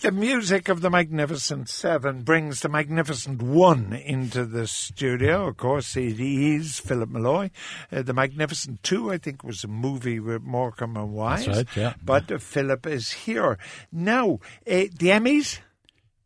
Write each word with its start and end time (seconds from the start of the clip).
The 0.00 0.12
music 0.12 0.68
of 0.68 0.80
the 0.80 0.90
Magnificent 0.90 1.68
Seven 1.68 2.22
brings 2.22 2.60
the 2.60 2.68
Magnificent 2.68 3.42
One 3.42 3.92
into 3.92 4.44
the 4.44 4.68
studio. 4.68 5.48
Of 5.48 5.56
course, 5.56 5.96
it 5.96 6.20
is 6.20 6.78
Philip 6.78 7.08
Molloy. 7.08 7.50
Uh, 7.90 8.02
the 8.02 8.14
Magnificent 8.14 8.84
Two, 8.84 9.10
I 9.10 9.18
think, 9.18 9.42
was 9.42 9.64
a 9.64 9.66
movie 9.66 10.20
with 10.20 10.42
Morecambe 10.42 10.96
and 10.96 11.12
Wise. 11.12 11.46
That's 11.46 11.56
right, 11.56 11.76
yeah. 11.76 11.94
But 12.00 12.30
uh, 12.30 12.38
Philip 12.38 12.86
is 12.86 13.10
here. 13.10 13.58
Now, 13.90 14.34
uh, 14.68 14.86
the 14.96 15.08
Emmys? 15.08 15.58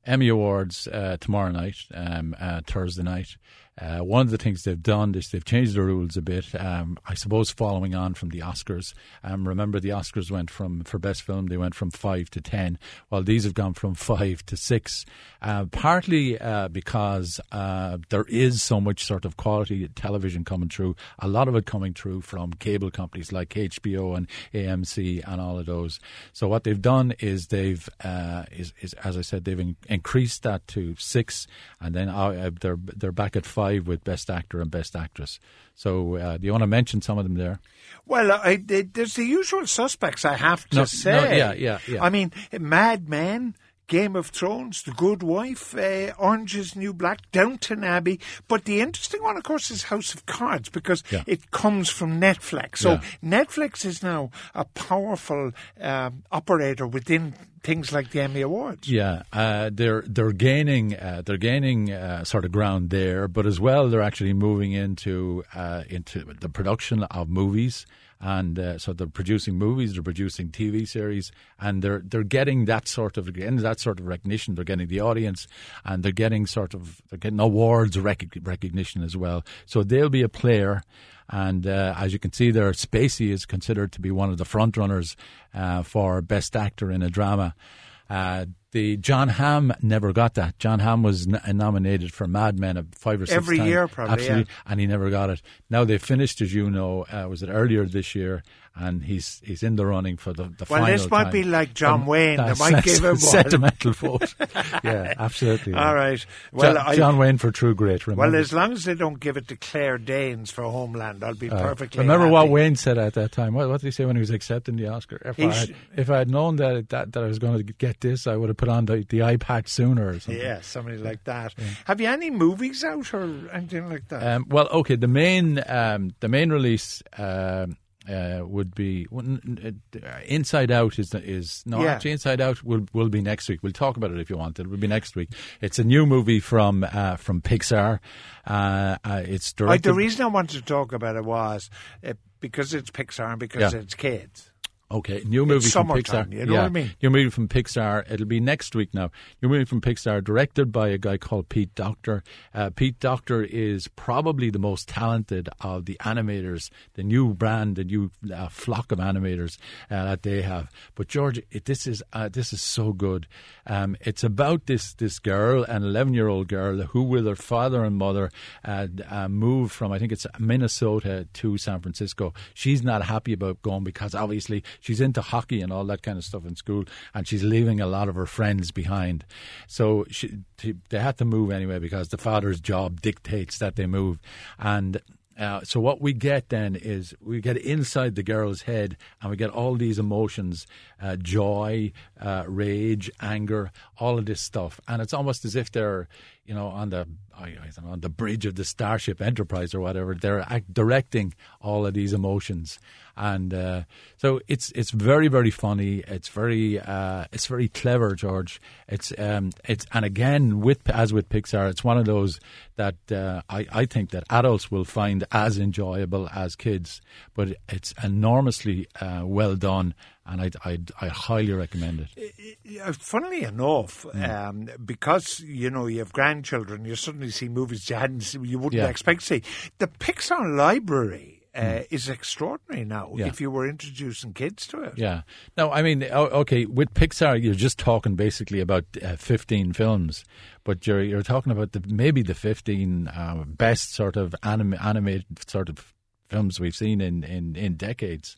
Emmy 0.05 0.29
Awards 0.29 0.87
uh, 0.89 1.17
tomorrow 1.19 1.53
night, 1.53 1.77
um, 1.95 2.37
uh, 2.39 2.61
Thursday 2.67 3.05
night. 3.05 3.39
Uh, 3.81 4.01
one 4.01 4.21
of 4.21 4.31
the 4.31 4.37
things 4.37 4.65
they've 4.65 4.83
done 4.83 5.15
is 5.15 5.31
they've 5.31 5.47
changed 5.47 5.75
the 5.75 5.83
rules 5.83 6.17
a 6.17 6.23
bit. 6.23 6.55
Um, 6.55 6.99
I 7.07 7.15
suppose 7.15 7.51
following 7.51 7.95
on 7.95 8.13
from 8.13 8.29
the 8.29 8.41
Oscars. 8.41 8.93
Um, 9.25 9.49
remember, 9.49 9.81
the 9.81 9.89
Oscars 9.89 10.31
went 10.31 10.51
from 10.51 10.85
for 10.85 10.99
best 10.99 11.23
film 11.23 11.47
they 11.47 11.57
went 11.57 11.75
from 11.75 11.91
five 11.91 12.29
to 12.31 12.41
ten, 12.43 12.79
while 13.09 13.23
these 13.23 13.45
have 13.45 13.55
gone 13.55 13.73
from 13.73 13.95
five 14.13 14.45
to 14.47 14.59
six. 14.59 15.07
Uh, 15.41 15.65
partly 15.65 16.39
uh, 16.39 16.69
because 16.69 17.41
uh, 17.51 17.97
there 18.11 18.27
is 18.29 18.61
so 18.61 18.79
much 18.79 19.05
sort 19.05 19.25
of 19.25 19.39
quality 19.39 19.89
television 19.89 20.45
coming 20.45 20.69
through. 20.69 20.95
A 21.21 21.29
lot 21.29 21.49
of 21.49 21.57
it 21.57 21.65
coming 21.65 21.95
through 21.95 22.21
from 22.21 22.53
cable 22.53 22.91
companies 22.91 23.33
like 23.33 23.49
HBO 23.51 24.17
and 24.17 24.29
AMC 24.53 25.27
and 25.27 25.41
all 25.41 25.59
of 25.59 25.65
those. 25.65 25.99
So 26.35 26.47
what 26.47 26.65
they've 26.65 26.81
done 26.81 27.15
is 27.21 27.47
they've 27.47 27.89
uh, 28.05 28.45
is, 28.53 28.75
is 28.83 28.93
as 28.95 29.17
I 29.17 29.23
said 29.23 29.47
they've 29.47 29.59
in, 29.59 29.77
increased 29.89 30.43
that 30.43 30.67
to 30.69 30.95
six, 30.99 31.47
and 31.81 31.95
then 31.95 32.11
uh, 32.11 32.51
they're 32.61 32.79
they're 32.79 33.13
back 33.13 33.35
at 33.35 33.47
five 33.47 33.62
five 33.63 33.87
with 33.87 34.05
Best 34.05 34.31
Actor 34.31 34.61
and 34.61 34.71
Best 34.71 34.97
Actress. 34.97 35.39
So, 35.75 36.17
uh, 36.17 36.37
do 36.37 36.47
you 36.47 36.53
want 36.53 36.63
to 36.63 36.67
mention 36.67 37.01
some 37.01 37.19
of 37.19 37.25
them 37.25 37.35
there? 37.35 37.61
Well, 38.07 38.33
I, 38.33 38.57
there's 38.57 39.15
the 39.15 39.25
usual 39.25 39.67
suspects, 39.67 40.25
I 40.25 40.35
have 40.35 40.69
to 40.71 40.77
no, 40.77 40.85
say. 40.85 41.13
No, 41.13 41.37
yeah, 41.37 41.53
yeah, 41.53 41.79
yeah. 41.89 42.05
I 42.05 42.11
mean, 42.11 42.33
Mad 42.59 43.09
Men. 43.09 43.55
Game 43.93 44.17
of 44.17 44.29
Thrones, 44.29 44.85
The 44.85 44.93
Good 44.93 45.23
Wife, 45.23 45.77
uh, 45.77 46.15
Orange 46.19 46.57
is 46.57 46.75
New 46.75 46.95
Black, 46.95 47.31
Downton 47.31 47.85
Abbey. 47.85 48.21
But 48.49 48.65
the 48.65 48.81
interesting 48.81 49.23
one, 49.23 49.37
of 49.37 49.43
course, 49.43 49.71
is 49.71 49.83
House 49.83 50.15
of 50.15 50.25
Cards 50.25 50.71
because 50.71 51.05
yeah. 51.11 51.25
it 51.27 51.51
comes 51.51 51.91
from 51.91 52.19
Netflix. 52.19 52.79
So 52.79 52.93
Yeah. 52.93 53.01
Netflix 53.23 53.85
is 53.85 54.03
now 54.03 54.31
a 54.55 54.65
powerful 54.65 55.53
um, 55.79 56.23
operator 56.33 56.87
within 56.87 57.35
things 57.63 57.93
like 57.93 58.13
the 58.13 58.23
Emmy 58.23 58.41
Awards. 58.41 58.89
Yeah, 58.89 59.25
uh, 59.31 59.69
they're 59.71 60.05
they're 60.07 60.33
gaining 60.33 60.97
uh, 60.97 61.21
they're 61.27 61.37
gaining 61.37 61.93
uh, 61.93 62.25
sort 62.25 62.47
of 62.47 62.53
ground 62.53 62.89
there, 62.89 63.29
but 63.29 63.45
as 63.45 63.61
well 63.61 63.91
they're 63.91 64.01
actually 64.01 64.33
moving 64.33 64.73
into 64.73 65.45
uh, 65.55 65.85
into 65.91 66.25
the 66.41 66.49
production 66.49 67.03
of 67.05 67.29
movies, 67.29 67.85
and 68.23 68.57
uh, 68.59 68.79
so 68.79 68.93
they're 68.93 69.09
producing 69.09 69.57
movies, 69.57 69.95
they're 69.95 70.03
producing 70.03 70.49
TV 70.49 70.87
series, 70.87 71.33
and 71.61 71.83
they're 71.83 72.01
they're 72.05 72.23
getting 72.23 72.67
that 72.67 72.87
sort 72.87 73.19
of 73.19 73.33
getting 73.35 73.57
that 73.57 73.81
sort 73.81 73.99
of 73.99 74.07
recognition. 74.07 74.55
They're 74.55 74.65
getting 74.65 74.87
the 74.87 75.01
audience, 75.01 75.49
and 75.85 76.05
they're 76.05 76.13
getting 76.13 76.47
sort 76.47 76.73
of 76.73 77.03
they're 77.11 77.19
getting 77.19 77.41
awards 77.41 77.99
rec- 77.99 78.39
recognition 78.43 79.03
as 79.03 79.17
well. 79.17 79.45
So 79.67 79.83
they'll 79.83 80.09
be 80.09 80.23
a 80.23 80.29
player. 80.29 80.83
And 81.29 81.67
uh, 81.67 81.95
as 81.97 82.13
you 82.13 82.19
can 82.19 82.33
see 82.33 82.51
there, 82.51 82.71
Spacey 82.73 83.31
is 83.31 83.47
considered 83.47 83.93
to 83.93 84.01
be 84.01 84.11
one 84.11 84.31
of 84.31 84.39
the 84.39 84.45
front 84.45 84.77
runners 84.77 85.17
uh, 85.55 85.83
for 85.83 86.21
Best 86.21 86.55
Actor 86.55 86.91
in 86.91 87.03
a 87.03 87.09
Drama. 87.09 87.55
Uh, 88.73 88.79
the 88.79 88.97
John 88.97 89.29
Hamm 89.29 89.73
never 89.83 90.13
got 90.13 90.35
that. 90.35 90.59
John 90.59 90.79
Hamm 90.81 91.03
was 91.03 91.27
n- 91.27 91.41
nominated 91.57 92.13
for 92.13 92.27
Mad 92.27 92.59
Men 92.59 92.77
uh, 92.79 92.83
five 92.95 93.21
or 93.21 93.27
six 93.27 93.37
Every 93.37 93.59
times. 93.59 93.69
year, 93.69 93.87
probably, 93.89 94.13
absolutely, 94.15 94.45
yeah. 94.49 94.63
and 94.73 94.81
he 94.81 94.87
never 94.87 95.11
got 95.11 95.31
it. 95.31 95.43
Now 95.71 95.85
they 95.85 95.99
finished, 95.99 96.41
as 96.41 96.55
you 96.55 96.71
know, 96.71 97.05
uh, 97.13 97.27
was 97.29 97.43
it 97.43 97.49
earlier 97.49 97.85
this 97.85 98.15
year, 98.15 98.43
and 98.75 99.05
he's 99.05 99.41
he's 99.45 99.63
in 99.63 99.77
the 99.77 99.85
running 99.85 100.17
for 100.17 100.33
the, 100.33 100.45
the 100.45 100.67
Well, 100.69 100.81
final 100.81 100.87
this 100.87 101.11
might 101.11 101.25
time. 101.25 101.33
be 101.33 101.43
like 101.45 101.75
John 101.75 102.01
Um, 102.03 102.07
Wayne. 102.07 102.39
They 102.39 102.55
might 102.55 102.83
give 102.85 103.05
him 103.05 103.17
sentimental 103.17 103.93
vote. 103.93 104.35
yeah, 104.85 105.15
absolutely. 105.19 105.75
All 105.75 105.95
right. 105.95 106.25
Well, 106.53 106.75
John, 106.75 106.87
I- 106.87 106.97
John 106.97 107.19
Wayne 107.19 107.37
for 107.39 107.51
True 107.51 107.75
Grit. 107.75 108.07
Well, 108.07 108.35
as 108.35 108.53
long 108.53 108.73
as 108.73 108.85
they 108.85 108.95
don't 108.95 109.21
give 109.21 109.37
it 109.37 109.49
to 109.49 109.57
Claire 109.57 109.99
Danes 109.99 110.51
for 110.51 110.63
Homeland, 110.63 111.23
I'll 111.23 111.35
be 111.35 111.51
Uh, 111.51 111.61
perfectly 111.61 111.99
Remember 112.01 112.25
happy. 112.27 112.33
what 112.33 112.49
Wayne 112.49 112.77
said 112.77 112.97
at 112.99 113.15
that 113.15 113.33
time? 113.33 113.53
What, 113.55 113.69
what 113.69 113.81
did 113.81 113.89
he 113.89 113.91
say 113.91 114.05
when 114.07 114.17
he 114.17 114.21
was 114.21 114.31
accepting 114.31 114.77
the 114.77 114.89
Oscar? 114.89 115.21
If 115.25 115.39
I 115.39 115.53
had, 115.53 115.75
if 115.97 116.11
I 116.11 116.19
had 116.19 116.31
known 116.31 116.57
that, 116.57 116.89
that 116.89 117.13
that 117.13 117.23
I 117.23 117.27
was 117.27 117.39
going 117.39 117.59
to 117.59 117.73
get 117.75 118.01
this, 118.01 118.27
I 118.27 118.37
would 118.37 118.49
have 118.49 118.57
put 118.57 118.69
on 118.71 118.87
the, 118.87 119.05
the 119.09 119.23
eye 119.23 119.37
patch 119.37 119.69
sooner 119.69 120.09
or 120.09 120.19
something. 120.21 120.43
Yeah, 120.43 120.61
something 120.63 121.03
like 121.05 121.25
that. 121.25 121.55
Have 121.85 122.01
you 122.01 122.09
any 122.09 122.31
movies 122.31 122.85
out 122.85 123.13
or 123.13 123.25
anything 123.53 123.89
like 123.91 124.09
that? 124.09 124.23
Um, 124.37 124.47
well, 124.49 124.69
okay. 124.69 124.97
The 124.97 125.09
main 125.09 125.63
um, 125.69 126.15
the 126.21 126.29
main 126.29 126.51
release 126.51 127.03
um, 127.19 127.77
uh, 128.09 128.41
would 128.45 128.75
be 128.75 129.07
well, 129.11 129.25
n- 129.25 129.59
n- 129.95 130.03
uh, 130.05 130.21
Inside 130.27 130.71
Out. 130.71 130.99
Is 130.99 131.15
is 131.15 131.63
no 131.67 131.83
Yeah. 131.83 131.93
actually 131.95 132.13
Inside 132.13 132.41
Out 132.41 132.63
will 132.63 132.87
will 132.93 133.09
be 133.09 133.21
next 133.21 133.49
week. 133.49 133.61
We'll 133.63 133.73
talk 133.73 133.97
about 133.97 134.11
it 134.13 134.19
if 134.21 134.29
you 134.31 134.37
want. 134.37 134.59
It 134.59 134.67
will 134.69 134.77
be 134.79 134.87
next 134.89 135.17
week. 135.17 135.31
It's 135.61 135.79
a 135.79 135.85
new 135.85 136.07
movie 136.07 136.41
from 136.41 136.85
uh, 136.85 137.17
from 137.17 137.41
Pixar. 137.41 138.01
Uh, 138.47 138.97
uh, 139.05 139.23
it's 139.25 139.53
directed. 139.53 139.83
the 139.83 139.95
reason 139.95 140.23
I 140.25 140.29
wanted 140.29 140.57
to 140.59 140.63
talk 140.65 140.93
about 140.93 141.17
it 141.17 141.25
was 141.25 141.71
uh, 142.07 142.15
because 142.41 142.75
it's 142.75 142.91
Pixar 142.91 143.31
and 143.31 143.39
because 143.41 143.73
Yeah. 143.73 143.81
it's 143.81 143.95
kids. 143.95 144.52
Okay, 144.93 145.23
new 145.27 145.47
movie 145.47 145.71
from 145.71 145.89
Pixar. 145.89 146.31
you 146.31 146.45
know 146.45 146.53
yeah, 146.53 146.59
what 146.61 146.67
I 146.67 146.69
mean? 146.69 146.91
New 147.03 147.09
movie 147.09 147.31
from 147.31 147.49
Pixar. 147.49 148.05
It'll 148.11 148.27
be 148.27 148.41
next 148.41 148.75
week 148.75 148.93
now. 148.93 149.11
New 149.41 149.49
movie 149.49 149.65
from 149.65 149.81
Pixar, 149.81 150.23
directed 150.23 150.71
by 150.71 150.89
a 150.89 150.99
guy 150.99 151.17
called 151.17 151.49
Pete 151.49 151.75
Docter. 151.75 152.23
Uh, 152.53 152.69
Pete 152.69 153.01
Docter 153.01 153.43
is 153.43 153.89
probably 153.89 154.51
the 154.51 154.59
most 154.59 154.89
talented 154.89 155.49
of 155.61 155.87
the 155.87 155.97
animators, 156.01 156.69
the 156.93 157.03
new 157.03 157.33
brand, 157.33 157.77
the 157.77 157.85
new 157.85 158.11
uh, 158.35 158.49
flock 158.49 158.93
of 158.93 158.99
animators 158.99 159.57
uh, 159.91 160.05
that 160.05 160.25
they 160.25 160.43
have. 160.43 160.69
But 160.95 161.09
George, 161.09 161.41
it, 161.51 161.65
this 161.65 161.87
is 161.87 162.03
uh, 162.13 162.29
this 162.29 162.53
is 162.53 162.61
so 162.61 162.93
good. 162.93 163.27
Um, 163.67 163.97
it's 164.03 164.23
about 164.23 164.67
this 164.67 164.93
this 164.93 165.19
girl, 165.19 165.65
an 165.65 165.85
eleven 165.85 166.13
year 166.13 166.29
old 166.29 166.49
girl, 166.49 166.83
who 166.83 167.03
with 167.03 167.27
her 167.27 167.35
father 167.35 167.83
and 167.83 167.97
mother 167.97 168.31
uh, 168.63 168.89
uh, 169.09 169.29
moved 169.29 169.73
from 169.73 169.91
I 169.91 169.99
think 169.99 170.13
it's 170.13 170.27
Minnesota 170.39 171.27
to 171.33 171.57
San 171.57 171.81
Francisco. 171.81 172.35
She's 172.53 172.83
not 172.83 173.07
happy 173.07 173.33
about 173.33 173.63
going 173.63 173.85
because 173.85 174.15
obviously 174.15 174.63
she's 174.83 175.01
into 175.01 175.23
hockey 175.23 175.63
and 175.63 175.73
all 175.73 175.85
that 175.85 176.03
kind 176.03 176.19
of 176.19 176.25
stuff 176.25 176.45
in 176.45 176.57
school, 176.57 176.85
and 177.15 177.27
she's 177.27 177.43
leaving 177.43 177.81
a 177.81 177.87
lot 177.87 178.11
of 178.11 178.15
her 178.17 178.27
friends 178.27 178.71
behind. 178.71 179.25
So 179.67 180.05
she, 180.11 180.35
they 180.91 180.99
had 180.99 181.17
to 181.19 181.25
move 181.25 181.51
anyway 181.51 181.79
because 181.79 182.09
the 182.09 182.19
father's 182.19 182.61
job 182.61 183.01
dictates 183.01 183.57
that 183.59 183.77
they 183.77 183.87
move, 183.87 184.19
and. 184.59 185.01
Uh, 185.39 185.63
so 185.63 185.81
what 185.81 185.99
we 185.99 186.13
get 186.13 186.51
then 186.51 186.77
is 186.77 187.15
we 187.23 187.41
get 187.41 187.57
inside 187.57 188.15
the 188.17 188.23
girl's 188.23 188.63
head 188.63 188.99
and 189.21 189.31
we 189.31 189.37
get 189.37 189.49
all 189.49 189.77
these 189.77 189.99
emotions 189.99 190.67
uh, 191.01 191.17
joy 191.17 191.91
uh, 192.21 192.45
rage 192.47 193.11
anger 193.19 193.73
all 193.97 194.19
of 194.19 194.27
this 194.27 194.43
stuff 194.43 194.79
and 194.87 195.01
it's 195.01 195.15
almost 195.15 195.47
as 195.47 195.57
if 195.57 195.73
they're 195.73 196.07
you 196.45 196.55
know 196.55 196.67
on 196.67 196.91
the 196.91 197.07
know 197.83 197.91
on 197.91 198.01
the 198.01 198.09
bridge 198.09 198.47
of 198.47 198.55
the 198.55 198.65
starship 198.65 199.21
enterprise 199.21 199.75
or 199.75 199.81
whatever 199.81 200.15
they're 200.15 200.45
directing 200.73 201.35
all 201.61 201.87
of 201.87 201.95
these 201.95 202.13
emotions. 202.13 202.79
And 203.17 203.53
uh, 203.53 203.83
so 204.17 204.41
it's 204.49 204.73
it's 204.73 204.91
very 204.91 205.29
very 205.29 205.51
funny. 205.51 206.03
It's 206.07 206.29
very 206.29 206.81
uh, 206.81 207.27
it's 207.33 207.47
very 207.47 207.69
clever 207.69 208.15
George. 208.15 208.61
It's 208.89 209.13
um, 209.19 209.51
it's 209.69 209.87
and 209.93 210.05
again 210.05 210.61
with 210.61 210.89
as 210.91 211.13
with 211.13 211.29
Pixar 211.29 211.69
it's 211.69 211.85
one 211.85 211.99
of 211.99 212.07
those 212.07 212.41
that 212.77 212.97
uh, 213.11 213.43
I, 213.49 213.67
I 213.73 213.85
think 213.87 214.11
that 214.11 214.25
adults 214.31 214.71
will 214.71 214.85
find 214.85 215.25
as 215.31 215.59
enjoyable 215.59 216.29
as 216.35 216.57
kids. 216.57 217.01
But 217.35 217.57
it's 217.69 217.93
enormously 218.03 218.87
uh, 219.01 219.23
well 219.25 219.57
done 219.57 219.95
and 220.27 220.41
I 220.41 220.51
I 220.65 220.79
I 221.01 221.09
highly 221.09 221.53
recommend 221.53 222.09
it 222.17 222.95
Funnily 222.97 223.43
enough, 223.45 224.03
Hmm. 224.13 224.23
um, 224.25 224.69
because 224.85 225.41
you 225.41 225.71
know 225.71 225.87
you 225.87 225.99
have 226.01 226.13
grandchildren, 226.13 226.85
you 226.85 226.97
suddenly 226.97 227.31
see 227.31 227.49
movies 227.49 227.89
you 227.91 227.97
hadn't, 227.97 228.33
you 228.35 228.59
wouldn't 228.59 228.81
Yeah. 228.83 228.89
expect 228.89 229.21
to 229.21 229.27
see. 229.27 229.43
The 229.79 229.89
Pixar 229.89 230.57
library 230.57 231.41
uh, 231.55 231.83
is 231.91 232.09
extraordinary 232.09 232.83
now. 232.85 233.13
Yeah. 233.15 233.27
If 233.27 233.39
you 233.39 233.51
were 233.51 233.69
introducing 233.69 234.33
kids 234.33 234.67
to 234.69 234.83
it, 234.85 234.95
Yeah. 234.97 235.23
No, 235.57 235.71
I 235.71 235.83
mean, 235.83 236.03
okay, 236.05 236.65
with 236.65 236.95
Pixar, 236.95 237.43
you're 237.43 237.53
just 237.55 237.79
talking 237.79 238.15
basically 238.17 238.61
about 238.61 238.85
uh, 239.03 239.17
15 239.17 239.75
films, 239.75 240.25
but 240.65 240.87
you're 240.87 241.03
you're 241.03 241.23
talking 241.23 241.53
about 241.53 241.73
the 241.73 241.83
maybe 241.87 242.23
the 242.23 242.35
15 242.35 243.09
uh, 243.09 243.45
best 243.47 243.93
sort 243.93 244.17
of 244.17 244.35
anim- 244.43 244.75
animated 244.81 245.27
sort 245.47 245.69
of 245.69 245.92
films 246.33 246.59
we've 246.59 246.75
seen 246.75 247.01
in, 247.01 247.23
in, 247.25 247.55
in 247.57 247.75
decades. 247.75 248.37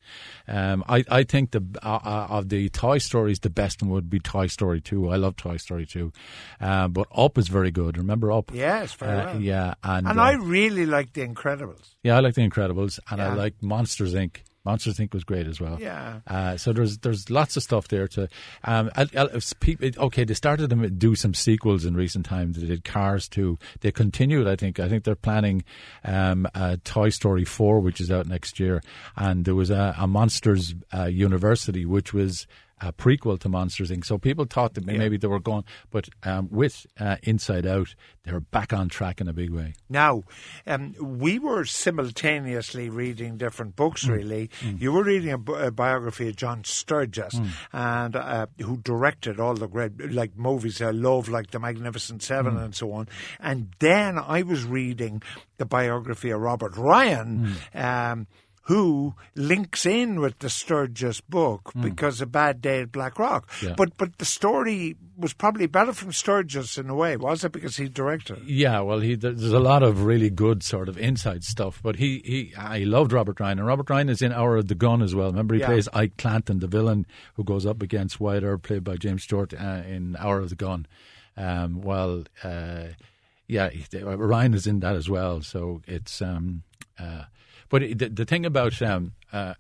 Um, 0.49 0.85
I, 0.89 1.05
I 1.09 1.23
think 1.23 1.53
the 1.53 1.63
uh, 1.83 2.01
uh, 2.05 2.27
of 2.31 2.49
the 2.49 2.69
Toy 2.71 2.99
Stories, 2.99 3.39
the 3.41 3.51
best 3.51 3.83
one 3.83 3.91
would 3.93 4.11
be 4.11 4.19
Toy 4.19 4.49
Story 4.49 4.81
2. 4.81 5.09
I 5.11 5.17
love 5.17 5.37
Toy 5.37 5.57
Story 5.59 5.87
2. 5.87 6.13
Uh, 6.61 6.89
but 6.89 7.07
Up 7.15 7.39
is 7.39 7.49
very 7.49 7.71
good. 7.71 7.97
Remember 7.97 8.33
Up? 8.33 8.51
Yes, 8.53 8.93
very 8.95 9.13
Uh, 9.21 9.25
well. 9.27 9.41
Yeah. 9.41 9.75
And, 9.83 10.09
and 10.09 10.19
uh, 10.19 10.23
I 10.23 10.33
really 10.33 10.87
like 10.87 11.13
The 11.13 11.27
Incredibles. 11.27 11.95
yeah, 12.03 12.17
I 12.17 12.21
like 12.21 12.35
The 12.35 12.49
Incredibles 12.49 12.99
and 13.11 13.23
I 13.23 13.33
like 13.35 13.55
Monsters 13.63 14.15
Inc. 14.15 14.39
Monsters 14.65 14.99
Inc. 14.99 15.13
was 15.13 15.25
great 15.25 15.47
as 15.47 15.61
well. 15.61 15.79
Yeah. 15.81 16.21
Uh, 16.27 16.57
so 16.57 16.73
there's 16.73 16.99
there's 16.99 17.29
lots 17.31 17.57
of 17.57 17.63
stuff 17.63 17.89
there 17.89 18.09
to. 18.09 18.29
Um, 18.65 18.91
I, 18.97 19.03
I, 19.03 19.25
it's 19.35 19.53
peop- 19.53 19.99
okay, 19.99 20.25
they 20.25 20.35
started 20.35 20.71
to 20.71 20.91
do 20.91 21.15
some 21.15 21.35
sequels 21.35 21.85
in 21.85 21.95
recent 21.95 22.25
times. 22.25 22.59
They 22.59 22.67
did 22.67 22.85
Cars 22.85 23.29
2. 23.29 23.59
They 23.81 23.93
continued. 23.93 24.47
I 24.47 24.57
think. 24.57 24.81
I 24.81 24.89
think 24.89 25.05
they're 25.05 25.15
planning 25.15 25.65
um, 26.05 26.49
uh, 26.55 26.77
Toy 26.85 27.11
Story 27.11 27.45
4, 27.45 27.81
which 27.81 28.01
is 28.01 28.11
out 28.11 28.27
next 28.27 28.59
year. 28.59 28.83
And 29.17 29.45
there 29.45 29.55
was 29.55 29.71
a, 29.71 29.95
a 29.99 30.07
Monsters 30.07 30.75
uh, 30.93 31.05
University, 31.05 31.85
which 31.85 32.13
was 32.15 32.47
a 32.81 32.93
prequel 32.93 33.39
to 33.41 33.49
Monsters 33.49 33.91
Inc. 33.91 34.05
So 34.05 34.19
people 34.19 34.45
thought 34.45 34.75
that 34.75 34.85
maybe 34.85 35.17
they 35.17 35.29
were 35.29 35.41
going, 35.41 35.65
but 35.91 36.09
um, 36.25 36.49
with 36.51 36.87
uh, 36.99 37.17
Inside 37.23 37.67
Out, 37.67 37.95
they're 38.25 38.41
back 38.41 38.73
on 38.73 38.89
track 38.89 39.21
in 39.21 39.29
a 39.29 39.33
big 39.33 39.51
way. 39.51 39.75
Now, 39.89 40.25
um, 40.67 40.95
we 41.01 41.39
were 41.39 41.65
simultaneously 41.65 42.89
reading 42.89 43.37
different 43.37 43.77
books. 43.77 44.07
Really, 44.07 44.51
you 44.79 44.93
were 44.93 45.05
reading 45.05 45.33
a, 45.33 45.39
bi- 45.39 45.67
a 45.67 45.71
biography 45.71 46.29
of 46.29 46.37
John 46.37 46.65
Sturges, 46.65 47.41
and 47.73 48.17
uh, 48.17 48.47
who 48.61 48.79
directed 48.79 49.39
all 49.41 49.55
the 49.55 49.69
great 49.69 50.13
like 50.13 50.37
movies 50.37 50.81
I 50.83 50.91
love, 50.91 51.29
like 51.29 51.51
The 51.51 51.59
Magnificent 51.61 52.23
Seven 52.23 52.57
and 52.57 52.75
so 52.75 52.93
on. 52.93 53.09
And 53.41 53.69
then 53.79 54.19
I 54.19 54.43
was 54.43 54.65
reading 54.65 55.23
the 55.59 55.65
biography 55.67 56.31
of 56.31 56.41
Robert 56.41 56.77
Ryan. 56.77 57.55
Um, 57.75 58.27
who 58.67 59.15
links 59.35 59.85
in 59.85 60.21
with 60.21 60.39
the 60.39 60.49
Sturges 60.49 61.21
book 61.21 61.71
because 61.81 62.21
of 62.23 62.33
Bad 62.33 62.63
Day 62.63 62.81
at 62.81 62.91
Black 62.93 63.19
Rock. 63.19 63.51
Yeah. 63.63 63.75
But 63.77 63.97
but 63.99 64.17
the 64.19 64.25
story 64.25 64.97
was 65.19 65.33
probably 65.35 65.67
better 65.67 65.93
from 65.93 66.13
Sturges 66.13 66.79
in 66.79 66.89
a 66.89 66.95
way, 66.95 67.17
was 67.17 67.45
it? 67.45 67.53
Because 67.53 67.77
he 67.77 67.89
directed. 67.89 68.43
Yeah, 68.47 68.81
well, 68.81 69.01
he 69.01 69.17
there's 69.17 69.45
a 69.53 69.61
lot 69.61 69.83
of 69.83 70.05
really 70.05 70.31
good 70.31 70.63
sort 70.63 70.89
of 70.89 70.97
inside 70.97 71.45
stuff. 71.45 71.81
But 71.83 71.97
he 71.97 72.23
he 72.25 72.55
I 72.57 72.79
loved 72.85 73.13
Robert 73.13 73.39
Ryan, 73.39 73.59
and 73.59 73.69
Robert 73.69 73.91
Ryan 73.91 74.09
is 74.09 74.23
in 74.23 74.33
Hour 74.33 74.57
of 74.57 74.69
the 74.69 74.75
Gun 74.75 75.03
as 75.03 75.15
well. 75.15 75.29
Remember, 75.31 75.55
he 75.55 75.61
Yeah. 75.61 75.67
plays 75.67 75.89
Ike 75.93 76.17
Clanton, 76.17 76.61
the 76.61 76.67
villain 76.67 77.07
who 77.35 77.45
goes 77.45 77.67
up 77.67 77.83
against 77.83 78.19
Wyatt 78.19 78.45
Earp, 78.45 78.63
played 78.63 78.83
by 78.85 78.97
James 78.97 79.23
Stewart 79.25 79.53
uh, 79.53 79.83
in 79.87 80.17
Hour 80.19 80.39
of 80.41 80.49
the 80.49 80.57
Gun. 80.57 80.87
Um, 81.37 81.83
well, 81.83 82.25
uh, 82.43 82.85
yeah, 83.47 83.69
Ryan 83.93 84.55
is 84.55 84.67
in 84.67 84.81
that 84.81 84.97
as 84.97 85.11
well. 85.11 85.43
So 85.43 85.83
it's 85.87 86.23
um, 86.23 86.63
uh, 86.99 87.25
but 87.75 87.99
the, 87.99 88.09
the 88.09 88.25
thing 88.25 88.47
about 88.47 88.81
um, 88.83 89.15
uh, 89.33 89.55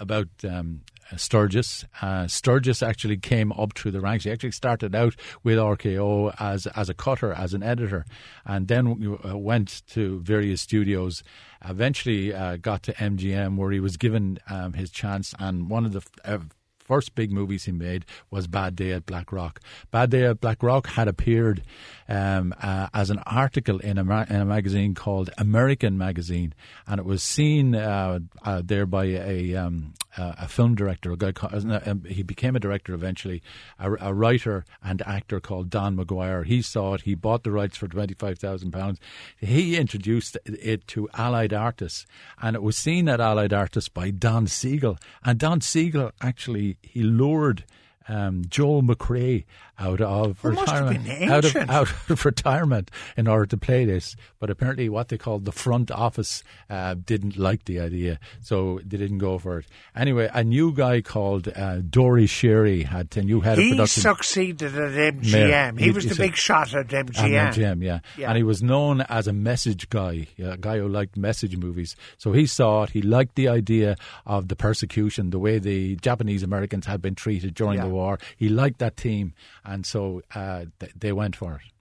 about 0.00 0.28
um, 0.48 0.80
Sturges. 1.18 1.84
Uh, 2.00 2.26
Sturges 2.26 2.82
actually 2.82 3.18
came 3.18 3.52
up 3.52 3.76
through 3.76 3.90
the 3.90 4.00
ranks. 4.00 4.24
He 4.24 4.30
actually 4.30 4.52
started 4.52 4.94
out 4.94 5.14
with 5.44 5.58
RKO 5.58 6.34
as 6.40 6.66
as 6.68 6.88
a 6.88 6.94
cutter, 6.94 7.34
as 7.34 7.52
an 7.52 7.62
editor, 7.62 8.06
and 8.46 8.68
then 8.68 9.18
uh, 9.22 9.36
went 9.36 9.82
to 9.88 10.18
various 10.20 10.62
studios. 10.62 11.22
Eventually, 11.62 12.32
uh, 12.32 12.56
got 12.56 12.82
to 12.84 12.94
MGM 12.94 13.58
where 13.58 13.70
he 13.70 13.80
was 13.80 13.98
given 13.98 14.38
um, 14.48 14.72
his 14.72 14.90
chance. 14.90 15.34
And 15.38 15.68
one 15.68 15.84
of 15.84 15.92
the 15.92 16.02
uh, 16.24 16.38
first 16.86 17.14
big 17.14 17.32
movies 17.32 17.64
he 17.64 17.72
made 17.72 18.06
was 18.30 18.46
Bad 18.46 18.76
Day 18.76 18.92
at 18.92 19.04
Black 19.04 19.30
Rock. 19.30 19.60
Bad 19.90 20.10
Day 20.10 20.24
at 20.24 20.40
Black 20.40 20.62
Rock 20.62 20.86
had 20.86 21.08
appeared 21.08 21.62
um, 22.08 22.54
uh, 22.62 22.88
as 22.94 23.10
an 23.10 23.18
article 23.26 23.78
in 23.80 23.98
a, 23.98 24.04
ma- 24.04 24.26
in 24.28 24.36
a 24.36 24.44
magazine 24.44 24.94
called 24.94 25.30
American 25.38 25.98
Magazine, 25.98 26.54
and 26.86 26.98
it 26.98 27.04
was 27.04 27.22
seen 27.22 27.74
uh, 27.74 28.20
uh, 28.44 28.62
there 28.64 28.86
by 28.86 29.04
a, 29.04 29.54
um, 29.54 29.94
a 30.16 30.48
film 30.48 30.74
director, 30.74 31.12
a 31.12 31.16
guy 31.16 31.32
called, 31.32 31.70
um, 31.86 32.04
he 32.04 32.22
became 32.22 32.56
a 32.56 32.60
director 32.60 32.94
eventually, 32.94 33.42
a, 33.78 33.92
a 34.00 34.14
writer 34.14 34.64
and 34.82 35.02
actor 35.02 35.40
called 35.40 35.70
Don 35.70 35.96
McGuire. 35.96 36.44
He 36.44 36.62
saw 36.62 36.94
it, 36.94 37.02
he 37.02 37.14
bought 37.14 37.44
the 37.44 37.52
rights 37.52 37.76
for 37.76 37.88
£25,000. 37.88 38.98
He 39.38 39.76
introduced 39.76 40.36
it 40.44 40.86
to 40.88 41.08
Allied 41.14 41.52
artists, 41.52 42.06
and 42.40 42.56
it 42.56 42.62
was 42.62 42.76
seen 42.76 43.08
at 43.08 43.20
Allied 43.20 43.52
artists 43.52 43.88
by 43.88 44.10
Don 44.10 44.46
Siegel. 44.46 44.98
And 45.24 45.38
Don 45.38 45.60
Siegel 45.60 46.12
actually, 46.20 46.78
he 46.82 47.02
lured 47.02 47.64
um, 48.08 48.44
Joel 48.48 48.82
McCrea 48.82 49.44
out 49.78 50.00
of 50.00 50.40
have 50.40 50.44
retirement, 50.44 51.08
out 51.30 51.44
of 51.44 51.56
out 51.68 51.88
of 52.10 52.24
retirement 52.24 52.90
in 53.16 53.26
order 53.28 53.46
to 53.46 53.56
play 53.56 53.84
this. 53.84 54.16
But 54.38 54.48
apparently, 54.50 54.88
what 54.88 55.08
they 55.08 55.18
called 55.18 55.44
the 55.44 55.52
front 55.52 55.90
office 55.90 56.42
uh, 56.70 56.94
didn't 56.94 57.36
like 57.36 57.64
the 57.66 57.80
idea, 57.80 58.18
so 58.40 58.80
they 58.84 58.96
didn't 58.96 59.18
go 59.18 59.38
for 59.38 59.58
it. 59.58 59.66
Anyway, 59.94 60.30
a 60.32 60.42
new 60.44 60.72
guy 60.72 61.00
called 61.02 61.48
uh, 61.54 61.78
Dore 61.88 62.16
Schary 62.26 62.84
had 62.84 63.14
a 63.16 63.22
new 63.22 63.40
head 63.40 63.58
of 63.58 63.64
production. 63.68 64.00
He 64.02 64.16
succeeded 64.16 64.74
at 64.76 65.14
MGM. 65.16 65.78
He, 65.78 65.84
He- 65.86 65.90
was 65.90 66.04
the 66.04 66.10
he's 66.10 66.18
big 66.18 66.36
shot 66.36 66.74
at 66.74 66.88
MGM. 66.88 67.52
MGM, 67.52 67.82
yeah. 67.82 68.00
Yeah. 68.16 68.28
And 68.28 68.36
he 68.36 68.42
was 68.42 68.62
known 68.62 69.00
as 69.02 69.26
a 69.26 69.32
message 69.32 69.88
guy, 69.90 70.26
a 70.38 70.56
guy 70.56 70.78
who 70.78 70.88
liked 70.88 71.16
message 71.16 71.56
movies. 71.56 71.96
So 72.18 72.32
he 72.32 72.46
saw 72.46 72.84
it. 72.84 72.90
He 72.90 73.02
liked 73.02 73.34
the 73.34 73.48
idea 73.48 73.96
of 74.24 74.48
the 74.48 74.56
persecution, 74.56 75.30
the 75.30 75.38
way 75.38 75.58
the 75.58 75.96
Japanese 75.96 76.42
Americans 76.42 76.86
had 76.86 77.02
been 77.02 77.14
treated 77.14 77.54
during 77.54 77.74
Yeah. 77.78 77.84
the 77.84 77.90
war. 77.96 78.18
He 78.36 78.48
liked 78.48 78.78
that 78.78 78.96
team, 78.96 79.34
and 79.64 79.84
so 79.84 80.22
uh, 80.34 80.66
th- 80.78 80.92
they 80.98 81.12
went 81.12 81.36
for 81.36 81.54
it. 81.54 81.72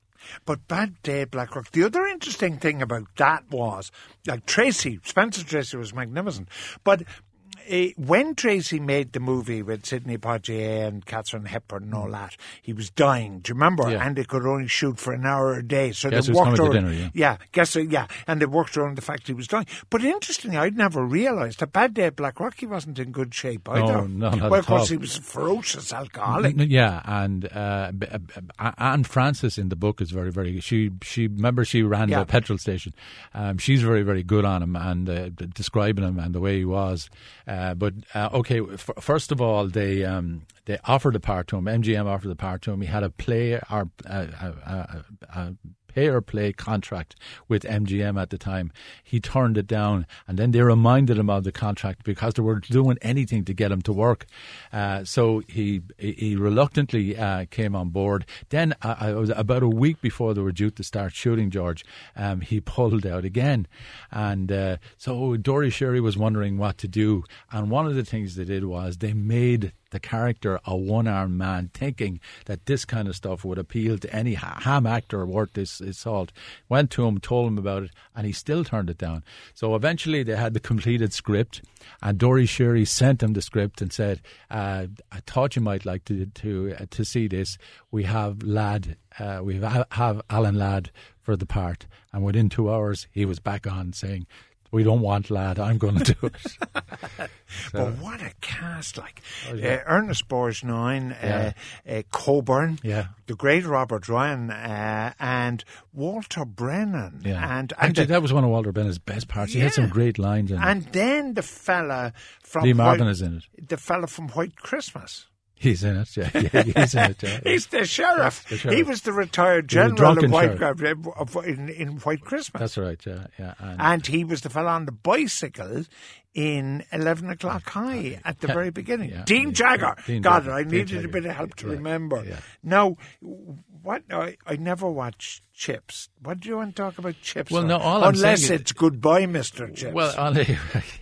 But 0.45 0.67
Bad 0.67 1.01
Day 1.03 1.25
Blackrock. 1.25 1.71
The 1.71 1.83
other 1.83 2.05
interesting 2.05 2.57
thing 2.57 2.81
about 2.81 3.07
that 3.17 3.43
was, 3.51 3.91
like 4.25 4.45
Tracy, 4.45 4.99
Spencer 5.03 5.43
Tracy 5.43 5.77
was 5.77 5.93
magnificent. 5.93 6.49
But 6.83 7.03
when 7.97 8.35
Tracy 8.35 8.79
made 8.79 9.13
the 9.13 9.19
movie 9.19 9.61
with 9.61 9.85
Sidney 9.85 10.17
Poitier 10.17 10.87
and 10.87 11.05
Katharine 11.05 11.45
Hepburn 11.45 11.83
and 11.83 11.93
all 11.93 12.09
that, 12.11 12.35
he 12.61 12.73
was 12.73 12.89
dying. 12.89 13.39
Do 13.39 13.49
you 13.49 13.55
remember? 13.55 13.89
Yeah. 13.89 14.05
And 14.05 14.15
they 14.15 14.23
could 14.23 14.45
only 14.45 14.67
shoot 14.67 14.99
for 14.99 15.13
an 15.13 15.25
hour 15.25 15.53
a 15.53 15.63
day. 15.63 15.91
So 15.91 16.09
Guess 16.09 16.27
they 16.27 16.33
worked 16.33 16.59
around, 16.59 16.71
dinner, 16.71 17.09
yeah. 17.13 17.37
guess 17.51 17.75
yeah, 17.75 18.07
and 18.27 18.41
they 18.41 18.45
worked 18.45 18.77
around 18.77 18.95
the 18.97 19.01
fact 19.01 19.27
he 19.27 19.33
was 19.33 19.47
dying. 19.47 19.65
But 19.89 20.03
interestingly, 20.03 20.57
I'd 20.57 20.77
never 20.77 21.05
realised 21.05 21.59
that 21.59 21.71
Bad 21.73 21.93
Day 21.93 22.03
at 22.03 22.15
Black 22.15 22.39
Rock 22.39 22.55
he 22.57 22.65
wasn't 22.65 22.99
in 22.99 23.11
good 23.11 23.33
shape 23.33 23.67
either. 23.69 24.07
no, 24.07 24.29
not 24.29 24.41
well, 24.51 24.59
of 24.59 24.65
course 24.65 24.89
he 24.89 24.97
was 24.97 25.17
a 25.17 25.21
ferocious 25.21 25.91
alcoholic. 25.93 26.55
Yeah, 26.57 27.01
and 27.05 27.51
uh, 27.51 27.91
b- 27.97 28.07
uh, 28.59 28.71
Anne 28.77 29.03
Francis 29.03 29.57
in 29.57 29.69
the 29.69 29.75
book 29.75 30.01
is 30.01 30.11
very, 30.11 30.31
very. 30.31 30.59
She, 30.59 30.91
she 31.01 31.27
remember 31.27 31.65
she 31.65 31.83
ran 31.83 32.09
Yeah. 32.09 32.19
the 32.19 32.25
petrol 32.25 32.57
station. 32.57 32.93
Um, 33.33 33.57
she's 33.57 33.81
very, 33.81 34.03
very 34.03 34.23
good 34.23 34.45
on 34.45 34.61
him 34.63 34.75
and 34.75 35.09
uh, 35.09 35.29
describing 35.29 36.03
him 36.03 36.19
and 36.19 36.33
the 36.35 36.39
way 36.39 36.57
he 36.59 36.65
was. 36.65 37.09
Uh, 37.47 37.51
but 37.75 37.93
uh, 38.13 38.29
okay, 38.33 38.61
f- 38.61 38.89
first 38.99 39.31
of 39.31 39.41
all, 39.41 39.67
they 39.67 40.03
um, 40.03 40.45
they 40.65 40.77
offered 40.85 41.13
the 41.15 41.19
part 41.19 41.47
to 41.47 41.57
him. 41.57 41.65
MGM 41.65 42.05
offered 42.05 42.29
the 42.29 42.35
part 42.35 42.61
to 42.63 42.71
him. 42.71 42.81
He 42.81 42.87
had 42.87 43.03
a 43.03 43.09
play 43.09 43.59
or 43.69 43.89
uh, 44.09 45.51
pay 45.95 46.07
or 46.07 46.21
play 46.21 46.51
contract 46.51 47.15
with 47.47 47.63
MGM 47.63 48.21
at 48.21 48.29
the 48.29 48.37
time. 48.37 48.71
He 49.03 49.19
turned 49.19 49.57
it 49.57 49.67
down, 49.67 50.05
and 50.27 50.37
then 50.37 50.51
they 50.51 50.61
reminded 50.61 51.17
him 51.17 51.29
of 51.29 51.45
the 51.45 51.51
contract 51.51 52.03
because 52.03 52.33
they 52.33 52.41
were 52.41 52.59
doing 52.59 52.97
anything 53.01 53.45
to 53.45 53.53
get 53.53 53.71
him 53.71 53.81
to 53.83 53.93
work. 53.93 54.25
Uh, 54.73 55.03
so 55.05 55.41
he 55.47 55.81
he 55.97 56.35
reluctantly 56.35 57.17
uh, 57.17 57.45
came 57.49 57.75
on 57.75 57.89
board. 57.89 58.25
Then 58.49 58.75
uh, 58.81 58.95
I 58.99 59.13
was 59.13 59.29
about 59.29 59.63
a 59.63 59.69
week 59.69 60.01
before 60.01 60.33
they 60.33 60.41
were 60.41 60.51
due 60.51 60.71
to 60.71 60.83
start 60.83 61.13
shooting 61.13 61.49
George. 61.49 61.85
Um, 62.15 62.41
he 62.41 62.59
pulled 62.75 63.05
out 63.05 63.23
again, 63.23 63.67
and 64.11 64.51
uh, 64.51 64.77
so 64.97 65.37
Dore 65.37 65.63
Schary 65.63 66.01
was 66.01 66.17
wondering 66.17 66.57
what 66.57 66.77
to 66.79 66.87
do. 66.87 67.23
And 67.51 67.71
one 67.71 67.87
of 67.87 67.95
the 67.95 68.05
things 68.05 68.35
they 68.35 68.45
did 68.45 68.65
was 68.65 68.97
they 68.97 69.13
made 69.13 69.71
the 69.95 69.99
character 69.99 70.59
a 70.65 70.75
one-armed 70.75 71.37
man, 71.37 71.71
thinking 71.73 72.19
that 72.45 72.65
this 72.65 72.83
kind 72.83 73.07
of 73.07 73.15
stuff 73.15 73.45
would 73.45 73.57
appeal 73.57 73.97
to 73.97 74.13
any 74.13 74.33
ham 74.33 74.85
actor 74.85 75.25
worth 75.25 75.55
his, 75.55 75.77
his 75.77 75.97
salt. 75.97 76.33
Went 76.67 76.91
to 76.91 77.05
him, 77.05 77.17
told 77.19 77.47
him 77.47 77.57
about 77.57 77.83
it, 77.83 77.91
and 78.13 78.27
he 78.27 78.33
still 78.33 78.65
turned 78.65 78.89
it 78.89 78.97
down. 78.97 79.23
So 79.53 79.73
eventually, 79.73 80.21
they 80.21 80.35
had 80.35 80.53
the 80.53 80.59
completed 80.59 81.13
script, 81.13 81.61
and 82.01 82.17
Dore 82.17 82.39
Schary 82.39 82.85
sent 82.85 83.23
him 83.23 83.33
the 83.33 83.41
script 83.41 83.81
and 83.81 83.93
said, 83.93 84.21
uh, 84.51 84.87
"I 85.11 85.19
thought 85.25 85.55
you 85.55 85.61
might 85.61 85.85
like 85.85 86.03
to 86.05 86.25
to 86.25 86.75
uh, 86.77 86.85
to 86.89 87.05
see 87.05 87.27
this. 87.27 87.57
We 87.89 88.03
have 88.03 88.43
Ladd, 88.43 88.97
uh, 89.17 89.39
we 89.41 89.55
have, 89.59 89.87
have 89.91 90.21
Alan 90.29 90.55
Ladd 90.55 90.91
for 91.21 91.37
the 91.37 91.45
part." 91.45 91.87
And 92.11 92.23
within 92.23 92.49
two 92.49 92.69
hours, 92.69 93.07
he 93.11 93.23
was 93.25 93.39
back 93.39 93.65
on 93.65 93.93
saying. 93.93 94.27
We 94.75 94.83
don't 94.83 94.99
want 94.99 95.31
lad. 95.31 95.57
I'm 95.57 95.77
going 95.77 95.95
to 95.99 96.13
do 96.13 96.27
it. 96.27 97.29
But 97.71 97.97
what 97.99 98.21
a 98.21 98.31
cast! 98.41 98.97
Like 98.97 99.21
uh, 99.49 99.77
Ernest 99.85 100.27
Borgnine, 100.27 101.15
uh, 101.23 101.51
uh, 101.89 102.01
Coburn, 102.11 102.79
Yeah. 102.83 103.05
the 103.27 103.35
great 103.35 103.65
Robert 103.65 104.09
Ryan, 104.09 104.51
uh, 104.51 105.13
and 105.19 105.63
Walter 105.93 106.43
Brennan, 106.43 107.21
Yeah. 107.23 107.41
and 107.59 107.71
and 107.79 107.89
Actually, 107.89 108.05
the- 108.07 108.13
that 108.13 108.21
was 108.21 108.33
one 108.33 108.43
of 108.43 108.49
Walter 108.49 108.73
Brennan's 108.73 108.99
best 108.99 109.27
parts. 109.29 109.53
He 109.53 109.59
had 109.61 109.71
some 109.73 109.87
great 109.87 110.19
lines 110.19 110.51
in 110.51 110.57
it. 110.57 110.65
and 110.65 110.83
then 110.91 111.33
the 111.35 111.41
fella 111.43 112.11
from 112.43 112.63
Lee 112.65 112.73
Marvin 112.73 113.05
White, 113.05 113.11
is 113.11 113.21
in 113.21 113.37
it. 113.57 113.69
the 113.69 113.77
fella 113.77 114.07
from 114.07 114.27
White 114.29 114.57
Christmas. 114.57 115.27
He's 115.65 115.83
in 115.83 115.97
it. 115.97 116.15
Yeah, 116.15 116.29
yeah 116.33 116.61
he's 116.61 116.93
in 116.93 117.11
it. 117.11 117.23
Yeah. 117.23 117.39
He's 117.43 117.65
the 117.67 117.85
sheriff. 117.85 118.47
The 118.47 118.57
sheriff. 118.57 118.77
He 118.77 118.83
was 118.83 119.01
the 119.01 119.11
retired 119.13 119.67
general 119.67 120.11
of 120.11 120.31
White, 120.31 121.47
in, 121.47 121.69
in 121.69 121.87
White 121.97 122.21
Christmas. 122.21 122.59
That's 122.59 122.77
right. 122.77 123.03
Yeah, 123.03 123.25
yeah. 123.39 123.55
And, 123.57 123.81
and 123.81 124.07
he 124.07 124.23
was 124.23 124.41
the 124.41 124.51
fella 124.51 124.69
on 124.69 124.85
the 124.85 124.91
bicycle 124.91 125.85
in 126.35 126.83
11 126.91 127.31
o'clock 127.31 127.67
high 127.67 128.19
at 128.23 128.41
the 128.41 128.47
very 128.47 128.69
beginning. 128.81 129.23
Dean. 129.25 129.53
Jagger. 129.53 129.95
Dean 130.05 130.21
God, 130.21 130.43
Jagger. 130.43 130.53
I 130.53 130.63
needed 130.63 130.87
Jagger. 130.89 131.07
a 131.07 131.09
bit 131.09 131.25
of 131.25 131.35
help 131.35 131.55
to 131.55 131.67
remember. 131.67 132.23
Now, 132.61 132.97
what 133.85 134.03
I, 134.11 134.35
I 134.45 134.55
never 134.57 134.89
watched 134.89 135.43
Chips. 135.53 136.09
What 136.21 136.41
do 136.41 136.49
you 136.49 136.57
want 136.57 136.75
to 136.75 136.81
talk 136.81 136.97
about 136.97 137.15
Chips? 137.21 137.51
Well, 137.51 137.61
for? 137.61 137.67
no, 137.67 137.77
all 137.77 138.03
I'm 138.03 138.15
Unless 138.15 138.41
saying 138.41 138.55
is- 138.55 138.61
it's 138.61 138.71
goodbye, 138.73 139.25
Mr. 139.25 139.73
Chips. 139.73 139.93
well, 139.93 140.33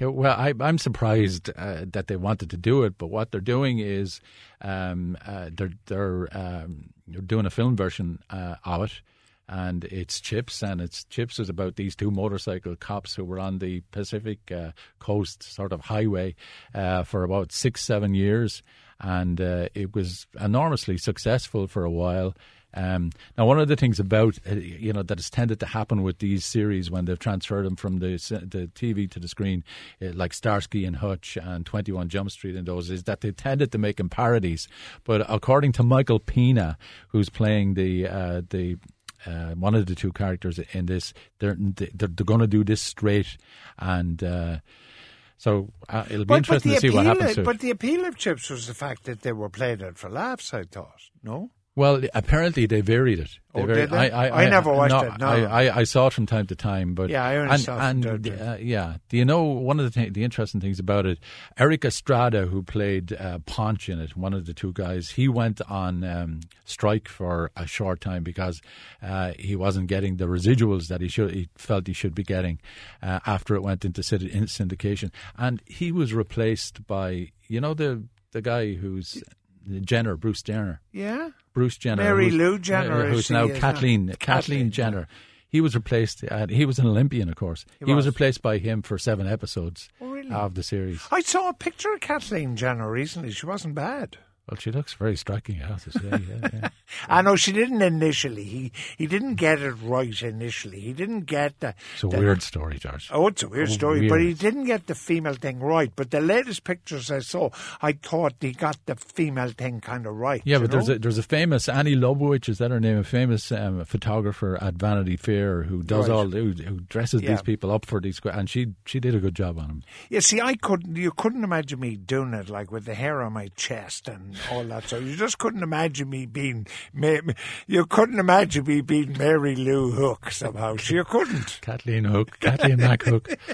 well, 0.11 0.35
I, 0.37 0.53
I'm 0.59 0.77
surprised 0.77 1.49
uh, 1.55 1.85
that 1.93 2.07
they 2.07 2.15
wanted 2.17 2.49
to 2.51 2.57
do 2.57 2.83
it, 2.83 2.97
but 2.97 3.07
what 3.07 3.31
they're 3.31 3.41
doing 3.41 3.79
is 3.79 4.21
um, 4.61 5.17
uh, 5.25 5.49
they're 5.51 5.71
they're 5.87 6.27
um, 6.37 6.89
they're 7.07 7.21
doing 7.21 7.45
a 7.45 7.49
film 7.49 7.75
version 7.75 8.19
uh, 8.29 8.55
of 8.63 8.83
it. 8.83 9.01
And 9.49 9.83
it's 9.85 10.21
Chips, 10.21 10.63
and 10.63 10.79
it's 10.79 11.03
Chips 11.03 11.37
is 11.37 11.49
about 11.49 11.75
these 11.75 11.97
two 11.97 12.09
motorcycle 12.11 12.77
cops 12.77 13.13
who 13.13 13.25
were 13.25 13.39
on 13.39 13.59
the 13.59 13.81
Pacific 13.91 14.39
uh, 14.51 14.71
coast, 14.99 15.43
sort 15.43 15.73
of 15.73 15.81
highway, 15.81 16.35
uh, 16.73 17.03
for 17.03 17.23
about 17.23 17.51
six, 17.51 17.83
seven 17.83 18.15
years. 18.15 18.63
and 19.01 19.41
uh, 19.41 19.67
it 19.75 19.93
was 19.93 20.27
enormously 20.39 20.97
successful 20.97 21.67
for 21.67 21.83
a 21.83 21.91
while. 21.91 22.33
Um, 22.73 23.11
now, 23.37 23.45
one 23.45 23.59
of 23.59 23.67
the 23.67 23.75
things 23.75 23.99
about 23.99 24.37
uh, 24.49 24.55
you 24.55 24.93
know 24.93 25.03
that 25.03 25.17
has 25.17 25.29
tended 25.29 25.59
to 25.59 25.65
happen 25.65 26.01
with 26.01 26.19
these 26.19 26.45
series 26.45 26.89
when 26.89 27.05
they've 27.05 27.19
transferred 27.19 27.65
them 27.65 27.75
from 27.75 27.99
the 27.99 28.17
the 28.49 28.69
TV 28.73 29.09
to 29.11 29.19
the 29.19 29.27
screen, 29.27 29.63
uh, 30.01 30.07
like 30.13 30.33
Starsky 30.33 30.85
and 30.85 30.95
Hutch 30.95 31.37
and 31.41 31.65
Twenty 31.65 31.91
One 31.91 32.09
Jump 32.09 32.31
Street 32.31 32.55
and 32.55 32.67
those, 32.67 32.89
is 32.89 33.03
that 33.03 33.21
they 33.21 33.31
tended 33.31 33.71
to 33.71 33.77
make 33.77 33.97
them 33.97 34.09
parodies. 34.09 34.67
But 35.03 35.25
according 35.29 35.73
to 35.73 35.83
Michael 35.83 36.19
Pena, 36.19 36.77
who's 37.09 37.29
playing 37.29 37.75
the 37.75 38.07
uh, 38.07 38.41
the 38.49 38.77
uh, 39.25 39.51
one 39.51 39.75
of 39.75 39.85
the 39.85 39.95
two 39.95 40.11
characters 40.11 40.59
in 40.71 40.87
this, 40.87 41.13
they're 41.39 41.55
they're, 41.59 41.89
they're 41.93 42.25
going 42.25 42.41
to 42.41 42.47
do 42.47 42.63
this 42.63 42.81
straight 42.81 43.37
and. 43.77 44.23
Uh, 44.23 44.57
so 45.35 45.73
uh, 45.89 46.05
it'll 46.09 46.19
be 46.19 46.25
But, 46.25 46.27
but 46.27 46.37
interesting 46.37 46.71
the 46.71 46.79
to 46.79 46.81
see 46.89 46.95
what 46.95 47.05
happens. 47.05 47.37
It. 47.37 47.43
but 47.43 47.59
the 47.59 47.69
appeal 47.71 48.05
of 48.05 48.15
chips 48.15 48.49
was 48.49 48.67
the 48.67 48.73
fact 48.73 49.03
that 49.03 49.23
they 49.23 49.33
were 49.33 49.49
played 49.49 49.83
out 49.83 49.97
for 49.97 50.09
laughs. 50.09 50.53
I 50.53 50.63
thought, 50.63 51.01
no. 51.21 51.49
Well, 51.75 52.03
apparently 52.13 52.67
they 52.67 52.81
varied 52.81 53.17
it. 53.17 53.39
They 53.55 53.61
Oh, 53.61 53.65
varied- 53.65 53.89
did 53.89 53.97
they? 53.97 54.11
I 54.11 54.47
never 54.47 54.71
watched 54.71 54.93
it, 54.93 55.19
no. 55.19 55.25
I, 55.27 55.65
I, 55.65 55.77
I 55.79 55.83
saw 55.85 56.05
it 56.05 56.13
from 56.13 56.27
time 56.27 56.45
to 56.47 56.55
time, 56.55 56.93
but 56.93 57.09
Yeah, 57.09 57.23
I 57.23 57.37
only 57.37 57.53
and, 57.53 57.61
saw 57.61 57.73
it 57.75 57.77
from 57.79 58.13
and 58.13 58.23
time 58.25 58.47
uh, 58.47 58.57
yeah. 58.59 58.97
Do 59.09 59.17
you 59.17 59.25
know 59.25 59.43
one 59.43 59.79
of 59.79 59.85
the 59.91 59.99
th- 59.99 60.13
the 60.13 60.23
interesting 60.23 60.61
things 60.61 60.77
about 60.77 61.07
it? 61.07 61.17
Erik 61.57 61.83
Estrada, 61.83 62.45
who 62.45 62.61
played 62.61 63.13
uh, 63.13 63.39
Ponch 63.47 63.89
in 63.89 63.99
it, 63.99 64.15
one 64.15 64.35
of 64.35 64.45
the 64.45 64.53
two 64.53 64.71
guys, 64.71 65.09
he 65.11 65.27
went 65.27 65.61
on 65.67 66.03
um, 66.03 66.41
strike 66.65 67.07
for 67.07 67.49
a 67.57 67.65
short 67.65 68.01
time 68.01 68.23
because 68.23 68.61
uh, 69.01 69.31
he 69.39 69.55
wasn't 69.55 69.87
getting 69.87 70.17
the 70.17 70.25
residuals 70.25 70.89
that 70.89 71.01
he 71.01 71.07
should 71.07 71.31
he 71.33 71.49
felt 71.55 71.87
he 71.87 71.93
should 71.93 72.13
be 72.13 72.23
getting 72.23 72.59
uh, 73.01 73.19
after 73.25 73.55
it 73.55 73.61
went 73.63 73.83
into 73.83 74.01
syndication, 74.01 75.09
and 75.37 75.61
he 75.65 75.91
was 75.91 76.13
replaced 76.13 76.85
by 76.85 77.31
you 77.47 77.59
know 77.59 77.73
the 77.73 78.03
the 78.31 78.41
guy 78.43 78.73
who's 78.73 79.23
Jenner, 79.81 80.15
Bruce 80.17 80.41
Jenner. 80.41 80.81
Yeah. 80.91 81.29
Bruce 81.53 81.77
Jenner, 81.77 82.03
Mary 82.03 82.31
Lou 82.31 82.57
Jenner, 82.59 83.05
who's 83.09 83.29
now 83.29 83.47
Kathleen, 83.47 84.07
Kathleen 84.07 84.17
Kathleen, 84.19 84.71
Jenner. 84.71 85.07
He 85.47 85.61
was 85.61 85.75
replaced. 85.75 86.23
Uh, 86.29 86.47
he 86.47 86.65
was 86.65 86.79
an 86.79 86.87
Olympian, 86.87 87.29
of 87.29 87.35
course. 87.35 87.65
He, 87.79 87.85
was. 87.85 87.97
was. 87.97 88.05
replaced 88.07 88.41
by 88.41 88.57
him 88.57 88.81
for 88.81 88.97
seven 88.97 89.27
episodes 89.27 89.87
Oh, 90.01 90.09
really? 90.09 90.31
of 90.31 90.55
the 90.55 90.63
series. 90.63 91.01
I 91.11 91.21
saw 91.21 91.49
a 91.49 91.53
picture 91.53 91.93
of 91.93 91.99
Kathleen 92.01 92.55
Jenner 92.55 92.89
recently. 92.89 93.31
She 93.31 93.45
wasn't 93.45 93.75
bad. 93.75 94.17
Well, 94.49 94.57
she 94.59 94.71
looks 94.71 94.93
very 94.93 95.15
striking, 95.15 95.61
I 95.63 95.67
have 95.67 95.83
to 95.85 95.91
say. 95.91 96.01
Yeah, 96.29 96.49
yeah. 96.53 96.69
I 97.07 97.21
know 97.21 97.37
she 97.37 97.53
didn't 97.53 97.81
initially. 97.81 98.43
He 98.43 98.71
he 98.97 99.07
didn't 99.07 99.35
get 99.35 99.61
it 99.61 99.71
right 99.81 100.21
initially. 100.21 100.81
He 100.81 100.91
didn't 100.91 101.21
get 101.21 101.57
the. 101.61 101.73
It's 101.93 102.03
a 102.03 102.07
the- 102.07 102.17
weird 102.19 102.41
story, 102.43 102.77
George. 102.77 103.09
Oh, 103.13 103.27
it's 103.27 103.41
a 103.41 103.47
weird 103.47 103.69
Oh, 103.69 103.71
story, 103.71 103.99
weird. 104.01 104.09
but 104.09 104.19
he 104.19 104.33
didn't 104.33 104.65
get 104.65 104.87
the 104.87 104.95
female 104.95 105.35
thing 105.35 105.59
right. 105.61 105.93
But 105.95 106.11
the 106.11 106.19
latest 106.19 106.65
pictures 106.65 107.09
I 107.09 107.19
saw, 107.19 107.51
I 107.81 107.93
thought 107.93 108.33
he 108.41 108.51
got 108.51 108.77
the 108.85 108.95
female 108.97 109.49
thing 109.51 109.79
kind 109.79 110.05
of 110.05 110.15
right. 110.15 110.41
Yeah, 110.43 110.57
but 110.59 110.71
there's 110.71 110.89
a, 110.89 110.99
there's 110.99 111.17
a 111.17 111.23
famous 111.23 111.69
Annie 111.69 111.95
Lobowitz, 111.95 112.49
is 112.49 112.57
that 112.57 112.69
her 112.69 112.81
name? 112.81 112.97
A 112.97 113.03
famous 113.05 113.49
um, 113.49 113.85
photographer 113.85 114.61
at 114.61 114.73
Vanity 114.73 115.15
Fair 115.15 115.63
who 115.63 115.83
does 115.83 116.09
Right. 116.09 116.15
all 116.15 116.27
who, 116.29 116.51
who 116.51 116.81
dresses 116.81 117.21
Yeah. 117.21 117.29
these 117.31 117.41
people 117.41 117.71
up 117.71 117.85
for 117.85 118.01
these, 118.01 118.19
and 118.25 118.49
she 118.49 118.73
she 118.85 118.99
did 118.99 119.15
a 119.15 119.19
good 119.19 119.35
job 119.35 119.57
on 119.57 119.69
him. 119.69 119.83
You 120.09 120.19
see, 120.19 120.41
I 120.41 120.55
couldn't. 120.55 120.97
You 120.97 121.11
couldn't 121.11 121.45
imagine 121.45 121.79
me 121.79 121.95
doing 121.95 122.33
it 122.33 122.49
like 122.49 122.71
with 122.73 122.83
the 122.83 122.93
hair 122.93 123.21
on 123.21 123.31
my 123.31 123.47
chest 123.55 124.09
and 124.09 124.32
all 124.51 124.63
that. 124.65 124.87
So 124.87 124.97
you 124.97 125.15
just 125.15 125.37
couldn't 125.37 125.63
imagine 125.63 126.09
me 126.09 126.25
being. 126.25 126.67
Ma- 126.93 127.19
You 127.67 127.85
couldn't 127.85 128.19
imagine 128.19 128.65
me 128.65 128.81
being 128.81 129.17
Mary 129.17 129.55
Lou 129.55 129.91
Hook 129.91 130.31
somehow. 130.31 130.77
So 130.77 130.95
you 130.95 131.03
couldn't. 131.03 131.59
Kathleen 131.61 132.05
Hook, 132.05 132.39
Kathleen 132.39 132.77
Mac 132.77 133.03
Hook. 133.03 133.29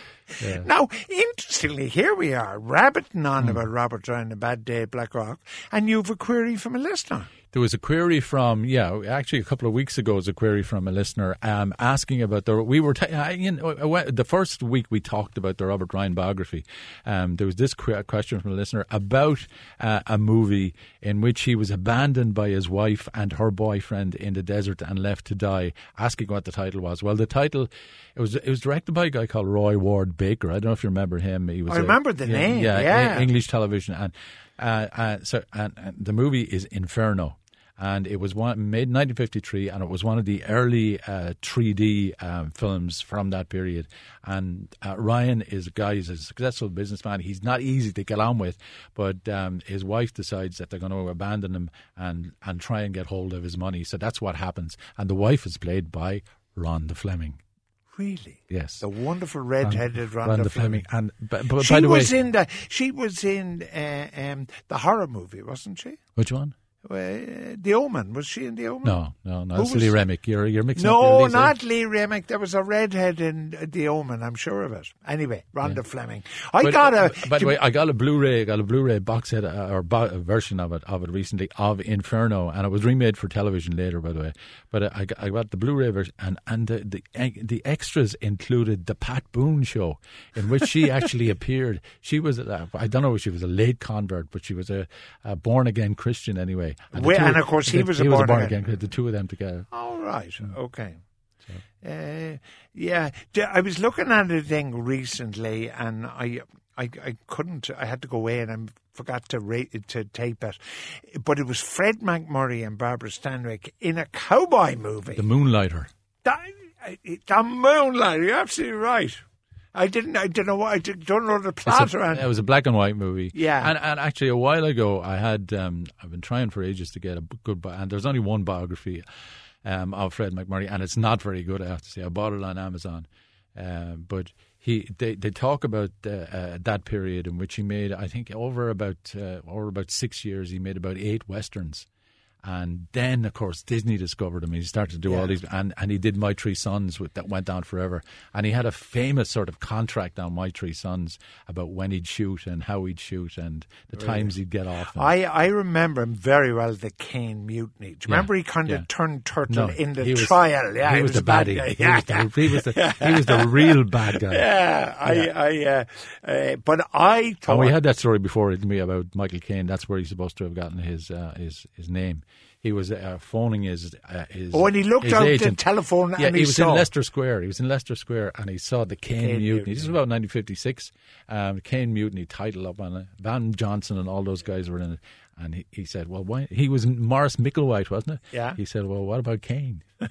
Yeah. 0.44 0.62
Now, 0.66 0.88
interestingly, 1.10 1.88
here 1.90 2.16
we 2.16 2.34
are 2.34 2.60
rabbiting 2.60 3.26
on 3.26 3.44
Hmm. 3.44 3.50
about 3.50 3.70
Robert 3.70 4.08
Ryan, 4.08 4.32
a 4.32 4.36
bad 4.36 4.66
day 4.66 4.84
at 4.84 4.92
Blackrock, 4.92 5.40
and 5.72 5.90
you've 5.90 6.10
a 6.10 6.16
query 6.16 6.56
from 6.56 6.76
a 6.76 6.80
listener. 6.80 7.28
There 7.52 7.64
was 7.64 7.74
a 7.74 7.80
query 7.80 8.20
from 8.20 8.64
yeah, 8.64 9.02
actually 9.08 9.40
a 9.40 9.44
couple 9.44 9.68
of 9.68 9.74
weeks 9.74 9.98
ago 9.98 10.14
was 10.14 10.28
a 10.28 10.34
query 10.34 10.62
from 10.62 10.88
a 10.88 10.92
listener 10.92 11.36
um, 11.42 11.74
asking 11.80 12.22
about 12.22 12.46
the 12.46 12.62
we 12.62 12.80
were 12.80 12.94
ta- 12.94 13.08
uh, 13.08 13.30
you 13.32 13.50
know, 13.54 13.70
uh, 13.72 14.04
the 14.08 14.24
first 14.24 14.62
week 14.62 14.86
we 14.92 15.00
talked 15.00 15.36
about 15.36 15.58
the 15.58 15.66
Robert 15.66 15.92
Ryan 15.92 16.14
biography. 16.14 16.64
Um, 17.08 17.38
there 17.38 17.48
was 17.48 17.56
this 17.56 17.74
que- 17.74 18.04
question 18.04 18.40
from 18.40 18.52
a 18.52 18.54
listener 18.54 18.86
about 18.92 19.48
uh, 19.80 20.02
a 20.06 20.20
movie 20.20 20.76
in 21.02 21.22
which 21.22 21.42
he 21.42 21.56
was 21.56 21.72
abandoned 21.72 22.36
by 22.36 22.50
his 22.50 22.70
wife 22.70 23.10
and 23.16 23.34
her 23.34 23.50
boyfriend 23.50 24.14
in 24.14 24.36
the 24.36 24.44
desert 24.44 24.84
and 24.84 25.00
left 25.00 25.26
to 25.26 25.34
die. 25.34 25.74
Asking 25.98 26.28
what 26.28 26.46
the 26.46 26.52
title 26.52 26.82
was. 26.82 27.02
Well, 27.02 27.16
the 27.16 27.26
title 27.26 27.64
it 28.16 28.22
was 28.22 28.36
it 28.36 28.48
was 28.48 28.60
directed 28.60 28.92
by 28.92 29.06
a 29.06 29.10
guy 29.10 29.26
called 29.26 29.48
Roy 29.48 29.76
Ward 29.76 30.18
Baker. 30.20 30.50
I 30.52 30.60
don't 30.60 30.66
know 30.66 30.74
if 30.74 30.84
you 30.84 30.90
remember 30.90 31.18
him. 31.18 31.48
He 31.48 31.64
was 31.64 31.74
I 31.74 31.80
a- 31.80 31.82
remember 31.82 32.14
the 32.14 32.28
yeah, 32.28 32.38
name, 32.38 32.60
Yeah, 32.64 32.80
yeah. 32.82 33.20
English 33.20 33.48
television 33.48 33.96
and. 33.96 34.14
Uh, 34.60 34.88
uh, 34.92 35.18
so 35.24 35.42
and, 35.54 35.72
and 35.78 35.96
the 35.98 36.12
movie 36.12 36.42
is 36.42 36.66
Inferno, 36.66 37.38
and 37.78 38.06
it 38.06 38.18
was 38.20 38.36
one, 38.36 38.70
made 38.70 38.90
in 38.90 38.94
1953, 38.94 39.70
and 39.70 39.82
it 39.82 39.88
was 39.88 40.04
one 40.04 40.20
of 40.20 40.26
the 40.26 40.44
early 40.44 41.00
uh, 41.04 41.34
3D 41.42 42.22
um, 42.22 42.52
films 42.52 43.00
from 43.00 43.30
that 43.30 43.48
period. 43.48 43.88
And 44.26 44.68
uh, 44.86 44.96
Ryan 44.98 45.44
is 45.44 45.68
a 45.68 45.72
guy; 45.72 45.96
he's 45.96 46.10
a 46.10 46.18
successful 46.18 46.68
businessman. 46.68 47.22
He's 47.22 47.42
not 47.42 47.62
easy 47.62 47.94
to 47.94 48.04
get 48.04 48.20
on 48.20 48.38
with, 48.38 48.58
but 48.96 49.30
um, 49.30 49.62
his 49.66 49.86
wife 49.86 50.14
decides 50.14 50.58
that 50.58 50.72
they're 50.72 50.80
going 50.86 50.92
to 50.92 51.08
abandon 51.08 51.56
him 51.56 51.70
and 51.96 52.34
and 52.46 52.60
try 52.60 52.82
and 52.82 52.94
get 52.94 53.06
hold 53.06 53.32
of 53.34 53.44
his 53.44 53.58
money. 53.58 53.86
So 53.86 53.96
that's 53.96 54.20
what 54.20 54.36
happens. 54.36 54.76
And 54.98 55.10
the 55.10 55.16
wife 55.16 55.46
is 55.46 55.58
played 55.58 55.90
by 55.90 56.22
Rhonda 56.58 56.98
Fleming. 56.98 57.36
Really? 58.00 58.40
Yes, 58.48 58.80
The 58.80 58.88
wonderful 58.88 59.42
red-headed 59.42 60.12
Rhonda, 60.12 60.38
Rhonda 60.38 60.50
Fleming. 60.50 60.50
Fleming. 60.50 60.86
And 60.92 61.12
but, 61.20 61.50
but 61.50 61.66
She 61.66 61.74
by 61.74 61.82
the 61.82 61.90
way, 61.90 61.98
was 61.98 62.14
in 62.14 62.32
the. 62.32 62.48
She 62.70 62.92
was 62.92 63.26
in 63.26 63.62
uh, 63.64 64.08
um, 64.16 64.48
the 64.70 64.78
horror 64.78 65.06
movie, 65.06 65.44
wasn't 65.44 65.80
she? 65.80 65.98
which 66.16 66.32
one? 66.32 66.54
Uh, 66.90 67.56
the 67.62 67.74
Omen. 67.74 68.14
Was 68.14 68.26
she 68.26 68.46
in 68.46 68.56
the 68.56 68.68
Omen? 68.70 68.84
No, 68.86 69.14
no, 69.26 69.44
no. 69.44 69.60
Was- 69.60 69.76
Lee 69.76 69.90
Remick. 69.90 70.26
You're 70.28 70.48
you're 70.48 70.64
mixing. 70.64 70.88
No, 70.90 71.24
Lisa. 71.24 71.36
not 71.36 71.62
Lee 71.62 71.84
Remick. 71.84 72.28
There 72.28 72.40
was 72.40 72.54
a 72.54 72.64
redhead 72.64 73.20
in 73.20 73.54
The 73.70 73.90
Omen. 73.90 74.24
I'm 74.24 74.36
sure 74.36 74.64
of 74.64 74.72
it. 74.72 74.88
Anyway, 75.06 75.44
Rhonda 75.54 75.86
Fleming. 75.86 76.24
I 76.54 76.64
But, 76.64 76.72
got 76.74 76.94
a. 76.94 77.28
By 77.28 77.40
the 77.40 77.46
way, 77.48 77.58
I 77.58 77.70
got 77.70 77.90
a 77.90 77.94
Blu-ray, 77.94 78.42
I 78.42 78.46
got 78.46 78.62
a 78.62 78.64
Blu-ray 78.64 79.00
box 79.00 79.32
set 79.32 79.44
uh, 79.44 79.68
or 79.70 79.84
bo- 79.84 80.06
a 80.06 80.20
version 80.20 80.62
of 80.62 80.72
it 80.72 80.82
of 80.86 81.04
it 81.04 81.10
recently 81.12 81.50
of 81.58 81.82
Inferno, 81.82 82.50
and 82.50 82.66
it 82.66 82.70
was 82.70 82.86
remade 82.86 83.18
for 83.18 83.28
television 83.28 83.76
later, 83.76 84.00
by 84.00 84.14
the 84.14 84.20
way. 84.22 84.34
But 84.72 84.84
uh, 84.84 84.90
I, 84.96 85.04
got, 85.06 85.22
I 85.24 85.30
got 85.30 85.52
the 85.52 85.58
Blu-ray 85.58 85.90
version, 85.90 86.14
and 86.18 86.40
and 86.48 86.68
the, 86.68 86.80
the 87.14 87.34
the 87.44 87.62
extras 87.66 88.14
included 88.16 88.86
the 88.86 88.96
Pat 88.96 89.30
Boone 89.34 89.64
show, 89.64 89.98
in 90.34 90.48
which 90.50 90.64
she 90.64 90.90
actually 91.00 91.30
appeared. 91.30 91.82
She 92.00 92.22
was, 92.22 92.40
I 92.40 92.88
don't 92.88 93.02
know 93.02 93.16
if 93.16 93.22
she 93.22 93.30
was 93.30 93.44
a 93.44 93.48
late 93.48 93.80
convert, 93.82 94.32
but 94.32 94.46
she 94.46 94.54
was 94.54 94.70
a, 94.70 94.88
a 95.26 95.36
born 95.36 95.68
again 95.68 95.94
Christian 95.94 96.38
anyway. 96.38 96.69
Uh, 96.94 97.00
the 97.00 97.08
Well, 97.08 97.18
two- 97.18 97.24
and 97.26 97.38
of 97.38 97.46
course 97.46 97.70
he 97.70 97.84
was 97.84 98.00
a 98.00 98.04
he 98.04 98.10
was 98.10 98.16
a 98.22 98.26
born 98.26 98.28
born 98.28 98.42
again. 98.44 98.64
again. 98.66 98.78
The 98.80 98.88
two 98.88 99.08
of 99.08 99.14
them 99.14 99.28
together. 99.28 99.66
All 99.72 100.00
right. 100.00 100.30
Mm. 100.32 100.56
Okay. 100.56 100.96
Uh, 101.86 102.38
yeah, 102.74 103.10
I 103.48 103.62
was 103.62 103.80
looking 103.80 104.12
at 104.12 104.30
a 104.30 104.42
thing 104.42 104.84
recently, 104.84 105.70
and 105.70 106.06
I, 106.06 106.42
I, 106.78 106.90
I 107.04 107.16
couldn't. 107.28 107.70
I 107.78 107.86
had 107.86 108.02
to 108.02 108.08
go 108.10 108.18
away, 108.18 108.42
and 108.42 108.52
I 108.52 108.58
forgot 108.94 109.30
to 109.30 109.40
rate 109.40 109.88
to 109.88 110.04
tape 110.04 110.44
it. 110.44 110.58
But 111.24 111.40
it 111.40 111.48
was 111.48 111.60
Fred 111.62 112.00
MacMurray 112.02 112.68
and 112.68 112.78
Barbara 112.78 113.10
Stanwyck 113.10 113.70
in 113.80 113.98
a 113.98 114.06
cowboy 114.08 114.76
movie. 114.76 115.16
The 115.16 115.24
Moonlighter. 115.24 115.88
That, 116.24 116.40
uh, 116.86 116.92
the 117.06 117.44
Moonlight. 117.44 118.22
You're 118.24 118.36
absolutely 118.36 118.76
right. 118.78 119.18
I 119.74 119.88
didn't. 119.88 120.18
I 120.18 120.28
don't 120.28 120.48
know. 120.48 120.56
what- 120.56 120.74
I 120.74 120.78
don't 120.80 121.28
know 121.28 121.40
the 121.40 121.54
plot 121.54 121.94
a- 121.94 121.98
around. 121.98 122.18
it 122.20 122.26
was 122.28 122.40
a 122.40 122.44
black 122.44 122.66
and 122.66 122.76
white 122.76 122.96
movie. 122.98 123.32
Yeah. 123.34 123.70
and 123.70 123.78
and 123.78 124.00
actually 124.00 124.30
a 124.30 124.36
while 124.38 124.66
ago 124.66 125.02
I 125.02 125.18
had 125.18 125.54
um, 125.54 125.86
I've 126.02 126.10
been 126.12 126.22
trying 126.22 126.50
for 126.50 126.64
ages 126.64 126.92
to 126.92 127.00
get 127.00 127.18
a 127.18 127.22
good 127.44 127.64
and 127.66 127.90
there's 127.92 128.06
only 128.06 128.20
one 128.20 128.44
biography 128.44 129.04
um, 129.66 129.94
of 129.94 130.14
Fred 130.14 130.34
MacMurray 130.34 130.68
and 130.72 130.82
it's 130.82 130.98
not 130.98 131.22
very 131.22 131.44
good. 131.44 131.62
I 131.62 131.68
have 131.68 131.82
to 131.84 131.90
say 131.90 132.02
I 132.04 132.10
bought 132.10 132.34
it 132.34 132.44
on 132.44 132.58
Amazon, 132.58 133.06
um, 133.56 134.06
but 134.08 134.32
he 134.58 134.90
they, 134.98 135.16
they 135.16 135.30
talk 135.30 135.64
about 135.64 135.92
uh, 136.06 136.10
uh, 136.10 136.58
that 136.62 136.84
period 136.86 137.28
in 137.28 137.38
which 137.38 137.56
he 137.56 137.62
made 137.64 137.92
I 137.94 138.08
think 138.08 138.32
over 138.36 138.70
about 138.70 139.14
uh, 139.16 139.42
over 139.48 139.68
about 139.68 139.92
six 139.92 140.26
years 140.26 140.50
he 140.50 140.60
made 140.60 140.78
about 140.78 140.98
eight 140.98 141.30
westerns. 141.30 141.86
And 142.42 142.88
then, 142.94 143.26
of 143.26 143.34
course, 143.34 143.62
Disney 143.62 143.98
discovered 143.98 144.44
him. 144.46 144.54
He 144.54 144.62
started 144.64 144.94
to 144.94 144.98
do 145.00 145.12
Yeah. 145.12 145.20
all 145.20 145.28
these, 145.28 145.44
and, 145.52 145.74
and 145.78 145.92
he 145.92 145.98
did 145.98 146.16
My 146.16 146.34
Three 146.34 146.56
Sons 146.56 146.98
with, 146.98 147.14
that 147.16 147.28
went 147.28 147.50
on 147.50 147.64
forever. 147.64 148.02
And 148.34 148.46
he 148.46 148.54
had 148.54 148.66
a 148.66 148.72
famous 148.72 149.30
sort 149.30 149.50
of 149.50 149.60
contract 149.60 150.18
on 150.20 150.34
My 150.34 150.50
Three 150.50 150.72
Sons 150.72 151.20
about 151.50 151.72
when 151.72 151.92
he'd 151.92 152.08
shoot 152.08 152.48
and 152.48 152.64
how 152.64 152.86
he'd 152.86 153.00
shoot 153.00 153.38
and 153.38 153.68
the 153.90 153.98
times 153.98 154.36
he'd 154.36 154.50
get 154.50 154.68
off. 154.68 154.96
And 154.96 155.04
I, 155.04 155.24
I 155.24 155.46
remember 155.48 156.02
him 156.02 156.14
very 156.14 156.54
well, 156.54 156.74
the 156.74 156.92
Caine 156.92 157.46
Mutiny. 157.46 157.70
Do 157.80 157.86
you 157.92 157.96
Yeah, 158.08 158.16
remember 158.16 158.36
he 158.36 158.44
kind 158.44 158.72
of 158.72 158.88
turned 158.88 159.26
turtle 159.26 159.68
No, 159.68 159.74
in 159.74 159.92
the 159.94 160.10
was- 160.12 160.22
trial? 160.26 160.76
Yeah, 160.76 160.96
he 160.96 161.02
was, 161.02 161.12
the 161.12 161.20
a 161.20 161.24
bad 161.24 161.48
baddie. 161.48 161.56
guy. 161.58 161.70
He, 161.72 161.84
Yeah, 161.84 161.96
was 161.98 162.06
the, 162.06 162.42
he 162.42 162.48
was 162.48 162.64
the 162.64 163.06
he 163.06 163.14
was 163.14 163.26
the 163.26 163.48
real 163.50 163.84
bad 163.84 164.20
guy. 164.22 164.34
Yeah, 164.34 164.96
I, 164.98 165.28
I, 165.28 165.66
uh, 165.66 165.86
uh, 166.24 166.56
but 166.58 166.88
I 166.94 167.36
thought 167.42 167.54
And 167.54 167.60
we 167.60 167.68
had 167.68 167.84
that 167.84 167.98
story 167.98 168.20
before 168.20 168.50
didn't 168.52 168.70
we, 168.70 168.80
about 168.80 169.14
Michael 169.14 169.40
Caine. 169.40 169.68
That's 169.68 169.90
where 169.90 170.00
he's 170.00 170.08
supposed 170.10 170.38
to 170.38 170.46
have 170.46 170.54
gotten 170.54 170.78
his 170.78 171.12
uh, 171.12 171.34
his 171.38 171.68
his 171.74 171.90
name. 171.90 172.24
He 172.62 172.74
was 172.74 172.92
uh, 172.92 173.18
phoning 173.22 173.64
his 173.64 173.96
uh, 174.08 174.26
his. 174.30 174.54
Oh, 174.54 174.66
and 174.66 174.76
he 174.76 174.84
looked 174.84 175.14
out 175.14 175.24
the 175.40 175.52
telephone 175.52 176.12
Yeah, 176.20 176.28
and 176.28 176.36
he, 176.36 176.42
he 176.42 176.46
was 176.46 176.58
saw. 176.58 176.72
in 176.72 176.76
Leicester 176.76 177.04
Square. 177.04 177.42
He 177.42 177.48
was 177.48 177.60
in 177.62 177.70
Leicester 177.70 177.96
Square, 177.96 178.34
and 178.36 178.50
he 178.50 178.58
saw 178.58 178.84
the 178.84 178.98
Caine, 178.98 179.22
Caine 179.22 179.38
Mutiny. 179.38 179.74
This 179.76 179.84
was 179.84 179.90
about 179.90 180.10
1956. 180.10 180.92
Um, 181.30 181.62
Caine 181.62 181.94
Mutiny 181.94 182.26
title 182.26 182.68
up 182.68 182.82
on 182.82 182.96
it. 182.98 183.08
Van 183.20 183.54
Johnson 183.54 183.98
and 183.98 184.10
all 184.10 184.24
those 184.24 184.42
guys 184.42 184.70
were 184.70 184.80
in 184.80 184.94
it, 184.94 185.00
And 185.42 185.56
he, 185.56 185.66
he 185.72 185.86
said, 185.86 186.10
well, 186.10 186.24
why? 186.24 186.48
He 186.52 186.68
was 186.68 186.86
Maurice 186.86 187.38
Micklewhite, 187.38 187.90
wasn't 187.90 188.16
it? 188.16 188.20
Yeah. 188.34 188.56
He 188.56 188.66
said, 188.66 188.86
well, 188.86 189.04
what 189.06 189.20
about 189.20 189.42
Caine? 189.42 189.84